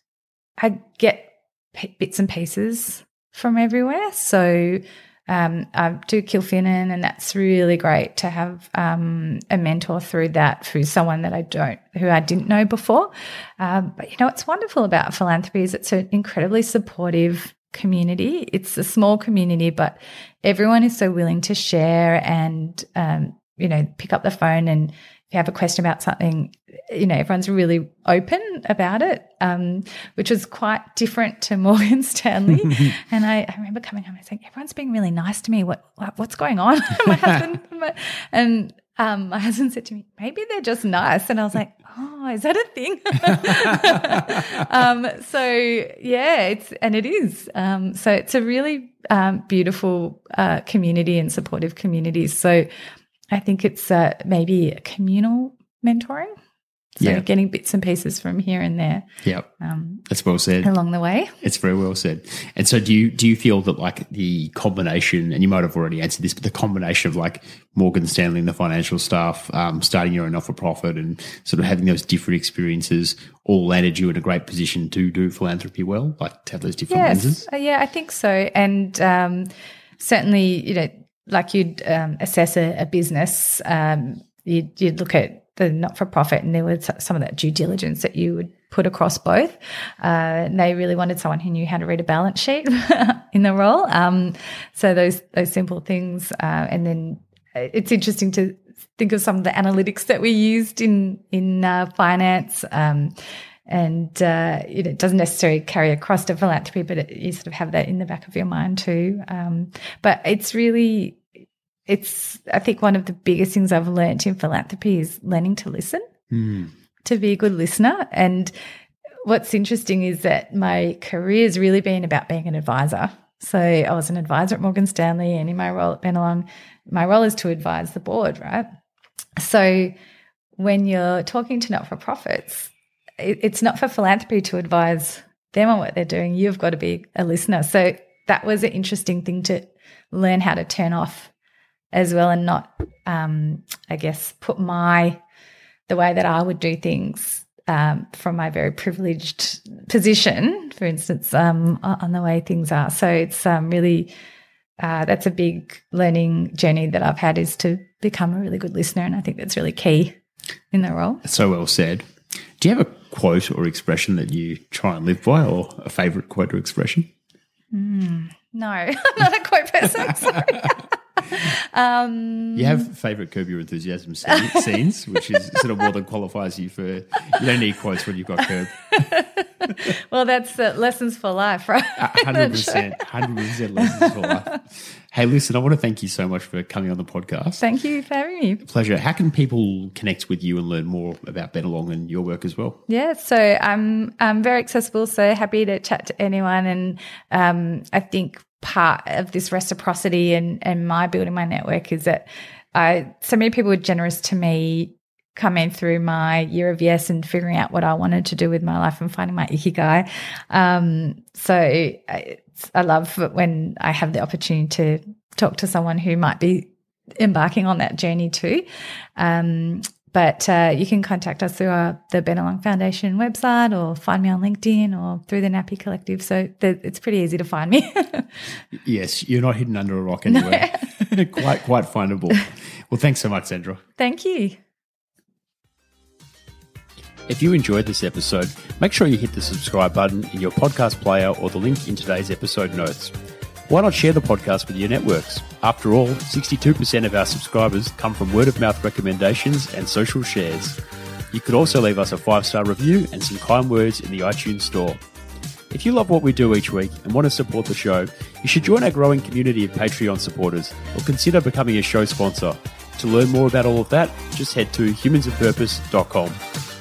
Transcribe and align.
I 0.59 0.80
get 0.98 1.28
bits 1.98 2.18
and 2.18 2.28
pieces 2.28 3.05
from 3.33 3.59
everywhere. 3.59 4.12
So 4.12 4.80
um, 5.28 5.66
I 5.72 5.91
do 6.09 6.20
Kilfinan, 6.20 6.93
and 6.93 7.03
that's 7.03 7.35
really 7.35 7.76
great 7.76 8.16
to 8.18 8.30
have 8.30 8.68
um, 8.74 9.39
a 9.51 9.57
mentor 9.57 10.01
through 10.01 10.30
that, 10.30 10.66
through 10.66 10.85
someone 10.85 11.22
that 11.22 11.33
I 11.33 11.43
don't, 11.43 11.78
who 11.95 12.09
I 12.09 12.20
didn't 12.20 12.49
know 12.49 12.64
before. 12.64 13.11
Um, 13.59 13.95
but 13.97 14.11
you 14.11 14.16
know, 14.18 14.26
what's 14.26 14.47
wonderful 14.47 14.85
about 14.85 15.14
philanthropy 15.14 15.62
is 15.62 15.74
it's 15.74 15.93
an 15.93 16.09
incredibly 16.12 16.62
supportive 16.62 17.55
community. 17.72 18.49
It's 18.53 18.76
a 18.76 18.85
small 18.85 19.16
community, 19.16 19.70
but 19.70 19.99
everyone 20.45 20.83
is 20.83 20.97
so 20.97 21.11
willing 21.11 21.41
to 21.43 21.55
share 21.55 22.20
and 22.24 22.85
um, 22.95 23.37
you 23.57 23.68
know 23.68 23.87
pick 23.99 24.12
up 24.12 24.24
the 24.24 24.30
phone 24.30 24.68
and 24.68 24.93
you 25.33 25.39
have 25.39 25.49
a 25.49 25.53
question 25.53 25.85
about 25.85 26.03
something, 26.03 26.55
you 26.91 27.07
know, 27.07 27.14
everyone's 27.14 27.49
really 27.49 27.89
open 28.05 28.62
about 28.66 29.01
it, 29.01 29.26
um, 29.41 29.83
which 30.14 30.30
was 30.30 30.45
quite 30.45 30.95
different 30.95 31.41
to 31.43 31.57
Morgan 31.59 32.03
Stanley. 32.03 32.62
and 33.11 33.24
I, 33.24 33.47
I, 33.49 33.55
remember 33.57 33.80
coming 33.80 34.05
home 34.05 34.16
and 34.16 34.26
saying, 34.26 34.43
everyone's 34.47 34.74
being 34.74 34.93
really 34.93 35.11
nice 35.11 35.41
to 35.43 35.51
me. 35.51 35.64
What, 35.64 35.85
what 35.97 36.18
what's 36.18 36.35
going 36.35 36.59
on? 36.59 36.80
my 37.07 37.14
husband, 37.14 37.61
my, 37.70 37.95
and 38.30 38.74
um, 38.99 39.30
my 39.30 39.39
husband 39.39 39.72
said 39.72 39.87
to 39.87 39.95
me, 39.95 40.05
maybe 40.20 40.45
they're 40.51 40.61
just 40.61 40.85
nice. 40.85 41.30
And 41.30 41.41
I 41.41 41.45
was 41.45 41.55
like, 41.55 41.72
oh, 41.97 42.28
is 42.28 42.43
that 42.43 42.57
a 42.57 42.66
thing? 42.74 43.01
um, 44.70 45.07
so 45.22 45.51
yeah, 45.51 46.49
it's, 46.49 46.72
and 46.83 46.95
it 46.95 47.07
is. 47.07 47.49
Um, 47.55 47.95
so 47.95 48.12
it's 48.12 48.35
a 48.35 48.43
really 48.43 48.93
um, 49.09 49.45
beautiful 49.49 50.22
uh, 50.37 50.61
community 50.61 51.18
and 51.18 51.33
supportive 51.33 51.74
community. 51.74 52.26
So 52.26 52.66
I 53.33 53.41
think 53.41 53.64
it's 53.64 53.91
uh, 53.91 54.14
maybe 54.24 54.78
communal 54.85 55.57
mentoring. 55.85 56.33
So 56.99 57.09
yeah. 57.09 57.20
getting 57.20 57.49
bits 57.49 57.72
and 57.72 57.83
pieces 57.83 58.20
from 58.20 58.39
here 58.39 58.61
and 58.61 58.78
there. 58.78 59.03
Yeah, 59.24 59.43
Um, 59.62 60.03
That's 60.11 60.26
well 60.26 60.39
said. 60.39 60.66
Along 60.66 60.91
the 60.91 61.01
way. 61.01 61.30
It's 61.41 61.57
very 61.57 61.74
well 61.74 61.95
said. 61.95 62.20
And 62.55 62.68
so 62.68 62.78
do 62.78 62.93
you 62.93 63.11
do 63.11 63.26
you 63.26 63.35
feel 63.35 63.62
that 63.62 63.78
like 63.78 64.07
the 64.11 64.51
combination, 64.51 65.33
and 65.33 65.43
you 65.43 65.49
might 65.49 65.62
have 65.62 65.74
already 65.74 66.03
answered 66.03 66.22
this, 66.22 66.35
but 66.35 66.43
the 66.43 66.51
combination 66.51 67.09
of 67.09 67.16
like 67.16 67.43
Morgan 67.74 68.07
Stanley 68.07 68.41
and 68.41 68.47
the 68.47 68.53
financial 68.53 68.99
staff, 68.99 69.53
um, 69.55 69.80
starting 69.80 70.12
your 70.12 70.26
own 70.26 70.33
not 70.33 70.45
for 70.45 70.53
profit 70.53 70.99
and 70.99 71.18
sort 71.45 71.61
of 71.61 71.64
having 71.64 71.87
those 71.87 72.03
different 72.03 72.37
experiences 72.37 73.16
all 73.45 73.66
landed 73.66 73.99
you 73.99 74.11
in 74.11 74.16
a 74.18 74.20
great 74.20 74.47
position 74.47 74.91
to 74.91 75.11
do 75.11 75.30
philanthropy 75.30 75.83
well, 75.83 76.14
like 76.20 76.45
to 76.45 76.53
have 76.53 76.61
those 76.61 76.76
different 76.76 77.05
yes. 77.05 77.24
lenses? 77.24 77.49
Uh, 77.51 77.57
yeah, 77.57 77.80
I 77.80 77.87
think 77.87 78.12
so. 78.12 78.28
And 78.28 79.01
um, 79.01 79.47
certainly, 79.97 80.68
you 80.68 80.74
know, 80.74 80.91
like 81.27 81.55
you'd 81.55 81.83
um, 81.87 82.16
assess 82.20 82.57
a, 82.57 82.77
a 82.79 82.87
business, 82.87 83.61
um, 83.64 84.23
you'd, 84.45 84.81
you'd, 84.81 85.01
look 85.01 85.14
at 85.14 85.47
the 85.57 85.70
not 85.70 85.97
for 85.97 86.07
profit, 86.07 86.43
and 86.43 86.55
there 86.55 86.64
was 86.64 86.91
some 86.99 87.16
of 87.16 87.23
that 87.23 87.37
due 87.37 87.51
diligence 87.51 88.03
that 88.03 88.16
you 88.16 88.35
would 88.35 88.53
put 88.70 88.87
across 88.87 89.18
both. 89.18 89.55
Uh, 90.03 90.47
and 90.47 90.59
they 90.59 90.75
really 90.75 90.97
wanted 90.97 91.20
someone 91.20 91.41
who 91.41 91.51
knew 91.51 91.66
how 91.66 91.79
to 91.79 91.87
read 91.87 92.01
a 92.01 92.05
balance 92.05 92.41
sheet 92.41 92.66
in 93.33 93.43
the 93.43 93.53
role. 93.53 93.85
Um, 93.91 94.35
so 94.73 94.95
those 94.95 95.23
those 95.35 95.53
simple 95.53 95.81
things, 95.81 96.33
uh, 96.43 96.66
and 96.70 96.87
then 96.87 97.20
it's 97.55 97.93
interesting 97.93 98.31
to 98.33 98.57
think 98.99 99.12
of 99.12 99.20
some 99.20 99.37
of 99.37 99.45
the 99.45 99.51
analytics 99.51 100.07
that 100.07 100.20
we 100.20 100.31
used 100.31 100.81
in 100.81 101.23
in 101.31 101.64
uh, 101.64 101.87
finance. 101.95 102.64
Um, 102.73 103.14
and 103.67 104.23
uh, 104.23 104.63
it 104.67 104.99
doesn't 104.99 105.19
necessarily 105.19 105.61
carry 105.61 105.91
across 105.91 106.25
to 106.27 106.37
philanthropy, 106.37 106.83
but 106.83 106.99
it, 106.99 107.11
you 107.11 107.33
sort 107.33 107.47
of 107.47 107.53
have 107.53 107.73
that 107.73 107.89
in 107.89 107.99
the 107.99 108.05
back 108.05 108.27
of 108.27 108.35
your 108.35 108.45
mind 108.45 108.79
too. 108.79 109.21
Um, 109.29 109.71
but 110.03 110.21
it's 110.25 110.55
really, 110.55 111.19
it's 111.87 112.41
I 112.53 112.59
think 112.59 112.83
one 112.83 112.97
of 112.97 113.07
the 113.07 113.13
biggest 113.13 113.55
things 113.55 113.73
I've 113.73 113.89
learned 113.89 114.27
in 114.27 114.35
philanthropy 114.35 114.99
is 114.99 115.21
learning 115.23 115.57
to 115.57 115.71
listen, 115.71 116.01
mm. 116.33 116.71
to 117.05 117.19
be 117.19 117.33
a 117.33 117.37
good 117.37 117.53
listener. 117.53 118.09
And 118.11 118.51
what's 119.25 119.55
interesting 119.55 120.03
is 120.03 120.23
that 120.23 120.55
my 120.55 120.99
career 121.01 121.45
has 121.45 121.59
really 121.59 121.81
been 121.81 122.05
about 122.05 122.29
being 122.29 122.49
an 122.49 122.57
advisor. 122.57 123.11
So 123.39 123.59
I 123.59 123.93
was 123.93 124.11
an 124.11 124.17
advisor 124.17 124.55
at 124.55 124.61
Morgan 124.61 124.87
Stanley, 124.87 125.37
and 125.37 125.51
in 125.51 125.57
my 125.57 125.71
role 125.71 125.93
at 125.95 126.03
Bennelong, 126.03 126.49
my 126.89 127.05
role 127.07 127.25
is 127.25 127.35
to 127.37 127.49
advise 127.49 127.93
the 127.93 128.01
board, 128.01 128.39
right? 128.39 128.67
So 129.39 129.93
when 130.57 130.87
you're 130.87 131.23
talking 131.23 131.59
to 131.61 131.73
not 131.73 131.89
for 131.89 131.97
profits, 131.97 132.71
it's 133.19 133.63
not 133.63 133.79
for 133.79 133.89
philanthropy 133.89 134.41
to 134.43 134.59
advise 134.59 135.23
them 135.53 135.69
on 135.69 135.79
what 135.79 135.95
they're 135.95 136.05
doing. 136.05 136.35
You've 136.35 136.59
got 136.59 136.71
to 136.71 136.77
be 136.77 137.05
a 137.15 137.25
listener. 137.25 137.63
So 137.63 137.97
that 138.29 138.45
was 138.45 138.65
an 138.65 138.73
interesting 138.73 139.23
thing 139.23 139.43
to 139.45 139.67
learn 140.11 140.41
how 140.41 140.55
to 140.55 140.65
turn 140.65 140.93
off 140.93 141.31
as 141.93 142.15
well 142.15 142.31
and 142.31 142.47
not, 142.47 142.73
um, 143.07 143.63
I 143.91 143.97
guess, 143.97 144.33
put 144.41 144.59
my, 144.59 145.21
the 145.89 145.97
way 145.97 146.15
that 146.15 146.25
I 146.25 146.43
would 146.43 146.59
do 146.59 146.77
things 146.77 147.45
um, 147.69 148.07
from 148.15 148.37
my 148.37 148.51
very 148.51 148.73
privileged 148.73 149.61
position, 149.89 150.71
for 150.75 150.87
instance, 150.87 151.35
um, 151.35 151.79
on 151.83 152.13
the 152.13 152.23
way 152.23 152.41
things 152.41 152.73
are. 152.73 152.91
So 152.91 153.09
it's 153.09 153.45
um, 153.45 153.71
really, 153.71 154.15
uh, 154.83 155.05
that's 155.05 155.27
a 155.27 155.31
big 155.31 155.79
learning 155.93 156.57
journey 156.57 156.89
that 156.89 157.03
I've 157.03 157.19
had 157.19 157.39
is 157.39 157.57
to 157.59 157.79
become 158.01 158.35
a 158.35 158.41
really 158.41 158.59
good 158.59 158.75
listener. 158.75 159.03
And 159.03 159.15
I 159.15 159.21
think 159.21 159.37
that's 159.37 159.57
really 159.57 159.73
key 159.73 160.17
in 160.73 160.83
the 160.83 160.93
role. 160.93 161.21
So 161.27 161.51
well 161.51 161.67
said. 161.67 162.03
Do 162.61 162.69
you 162.69 162.77
have 162.77 162.87
a 162.87 163.01
quote 163.13 163.51
or 163.53 163.67
expression 163.67 164.17
that 164.17 164.33
you 164.33 164.57
try 164.71 164.97
and 164.97 165.07
live 165.07 165.23
by, 165.23 165.45
or 165.45 165.69
a 165.79 165.89
favourite 165.89 166.29
quote 166.29 166.53
or 166.53 166.57
expression? 166.57 167.09
Mm, 167.73 168.35
no, 168.53 168.67
I'm 168.69 168.95
not 169.19 169.37
a 169.37 169.41
quote 169.45 169.73
person. 169.73 170.15
Sorry. 170.17 170.61
um, 171.74 172.57
you 172.57 172.64
have 172.64 172.97
favourite 172.97 173.30
Curb 173.30 173.49
Your 173.49 173.61
Enthusiasm 173.61 174.14
scenes, 174.14 175.07
which 175.07 175.30
is 175.30 175.47
sort 175.57 175.70
of 175.70 175.78
more 175.78 175.93
than 175.93 176.05
qualifies 176.05 176.59
you 176.59 176.68
for. 176.68 176.87
You 176.87 177.05
don't 177.45 177.61
need 177.61 177.78
quotes 177.78 178.07
when 178.07 178.16
you've 178.16 178.26
got 178.26 178.47
Curb. 178.47 178.68
well, 180.11 180.24
that's 180.24 180.59
uh, 180.59 180.74
lessons 180.76 181.16
for 181.16 181.30
life, 181.30 181.68
right? 181.68 181.85
Hundred 181.85 182.51
percent, 182.53 183.01
hundred 183.03 183.37
percent 183.37 183.74
lessons 183.74 184.12
for 184.12 184.20
life. 184.20 184.99
Hey, 185.12 185.26
listen, 185.26 185.57
I 185.57 185.59
want 185.59 185.74
to 185.74 185.80
thank 185.80 186.03
you 186.03 186.09
so 186.09 186.26
much 186.26 186.43
for 186.43 186.62
coming 186.62 186.91
on 186.91 186.97
the 186.97 187.05
podcast. 187.05 187.59
Thank 187.59 187.85
you 187.85 188.03
for 188.03 188.14
having 188.14 188.39
me. 188.39 188.55
Pleasure. 188.57 188.97
How 188.97 189.12
can 189.12 189.30
people 189.30 189.91
connect 189.95 190.28
with 190.28 190.43
you 190.43 190.57
and 190.57 190.68
learn 190.68 190.87
more 190.87 191.16
about 191.26 191.53
Bennelong 191.53 191.93
and 191.93 192.11
your 192.11 192.22
work 192.22 192.45
as 192.45 192.57
well? 192.57 192.83
Yeah, 192.89 193.12
so 193.12 193.37
I'm 193.61 194.14
I'm 194.20 194.43
very 194.43 194.59
accessible, 194.59 195.07
so 195.07 195.35
happy 195.35 195.64
to 195.64 195.78
chat 195.80 196.07
to 196.07 196.22
anyone, 196.22 196.66
and 196.66 196.99
um, 197.30 197.83
I 197.93 198.01
think 198.01 198.43
part 198.63 199.03
of 199.07 199.33
this 199.33 199.53
reciprocity 199.53 200.33
and 200.33 200.59
and 200.63 200.89
my 200.89 201.07
building 201.07 201.35
my 201.35 201.45
network 201.45 201.93
is 201.93 202.05
that 202.05 202.29
I 202.75 203.15
so 203.21 203.37
many 203.37 203.51
people 203.51 203.69
were 203.69 203.77
generous 203.77 204.21
to 204.23 204.35
me 204.35 204.97
coming 205.35 205.71
through 205.71 205.99
my 205.99 206.41
year 206.41 206.71
of 206.71 206.83
yes 206.83 207.11
and 207.11 207.27
figuring 207.27 207.57
out 207.57 207.73
what 207.73 207.85
I 207.85 207.95
wanted 207.95 208.27
to 208.27 208.37
do 208.37 208.51
with 208.51 208.63
my 208.63 208.79
life 208.79 209.01
and 209.01 209.13
finding 209.13 209.35
my 209.35 209.47
ikigai. 209.47 210.09
Um, 210.51 211.25
so 211.35 211.55
I 211.55 212.83
love 212.83 213.17
when 213.17 213.77
I 213.81 213.93
have 213.93 214.13
the 214.13 214.21
opportunity 214.21 214.69
to 214.69 214.99
talk 215.37 215.57
to 215.59 215.67
someone 215.67 215.99
who 215.99 216.17
might 216.17 216.39
be 216.39 216.69
embarking 217.19 217.67
on 217.67 217.79
that 217.79 217.97
journey 217.97 218.31
too. 218.31 218.65
Um, 219.17 219.83
but 220.13 220.49
uh, 220.49 220.73
you 220.75 220.85
can 220.85 221.03
contact 221.03 221.43
us 221.43 221.57
through 221.57 221.69
our, 221.69 221.99
the 222.11 222.21
Bennelong 222.21 222.63
Foundation 222.63 223.17
website 223.17 223.77
or 223.77 223.97
find 223.97 224.23
me 224.23 224.29
on 224.29 224.41
LinkedIn 224.41 224.99
or 224.99 225.23
through 225.27 225.41
the 225.41 225.49
Nappy 225.49 225.79
Collective. 225.79 226.23
So 226.23 226.51
the, 226.61 226.79
it's 226.87 227.01
pretty 227.01 227.19
easy 227.19 227.39
to 227.39 227.45
find 227.45 227.71
me. 227.71 227.93
yes, 228.85 229.27
you're 229.29 229.41
not 229.41 229.57
hidden 229.57 229.77
under 229.77 229.97
a 229.97 230.03
rock 230.03 230.27
anywhere. 230.27 230.79
No. 231.11 231.25
quite, 231.33 231.63
quite 231.63 231.85
findable. 231.85 232.31
Well, 232.91 233.01
thanks 233.01 233.21
so 233.21 233.29
much, 233.29 233.47
Sandra. 233.47 233.79
Thank 233.97 234.25
you. 234.25 234.57
If 237.29 237.41
you 237.41 237.55
enjoyed 237.55 237.87
this 237.87 238.05
episode, 238.05 238.51
make 238.81 238.93
sure 238.93 239.07
you 239.07 239.17
hit 239.17 239.33
the 239.33 239.41
subscribe 239.41 239.95
button 239.95 240.29
in 240.35 240.41
your 240.41 240.51
podcast 240.51 241.01
player 241.01 241.29
or 241.29 241.49
the 241.49 241.59
link 241.59 241.89
in 241.89 241.97
today's 241.97 242.31
episode 242.31 242.75
notes. 242.75 243.13
Why 243.73 243.81
not 243.81 243.95
share 243.95 244.12
the 244.12 244.20
podcast 244.20 244.66
with 244.66 244.77
your 244.77 244.91
networks? 244.91 245.41
After 245.62 245.95
all, 245.95 246.09
62% 246.09 247.07
of 247.07 247.14
our 247.14 247.25
subscribers 247.25 247.89
come 247.93 248.12
from 248.12 248.31
word 248.31 248.47
of 248.47 248.61
mouth 248.61 248.85
recommendations 248.85 249.73
and 249.73 249.89
social 249.89 250.23
shares. 250.23 250.79
You 251.33 251.41
could 251.41 251.55
also 251.55 251.81
leave 251.81 251.99
us 251.99 252.12
a 252.12 252.18
five 252.18 252.45
star 252.45 252.66
review 252.66 253.07
and 253.12 253.25
some 253.25 253.39
kind 253.39 253.70
words 253.70 254.01
in 254.01 254.11
the 254.11 254.18
iTunes 254.18 254.61
store. 254.61 254.95
If 255.70 255.87
you 255.87 255.93
love 255.93 256.11
what 256.11 256.20
we 256.20 256.35
do 256.35 256.55
each 256.55 256.70
week 256.70 256.91
and 257.05 257.14
want 257.14 257.25
to 257.25 257.31
support 257.31 257.64
the 257.64 257.73
show, 257.73 258.01
you 258.43 258.47
should 258.47 258.64
join 258.64 258.83
our 258.83 258.91
growing 258.91 259.23
community 259.23 259.64
of 259.64 259.70
Patreon 259.70 260.18
supporters 260.18 260.75
or 260.95 261.01
consider 261.05 261.41
becoming 261.41 261.79
a 261.79 261.83
show 261.83 262.05
sponsor. 262.05 262.55
To 262.99 263.07
learn 263.07 263.31
more 263.31 263.47
about 263.47 263.64
all 263.64 263.81
of 263.81 263.89
that, 263.89 264.11
just 264.35 264.53
head 264.53 264.70
to 264.75 264.93
humansofpurpose.com. 264.93 266.72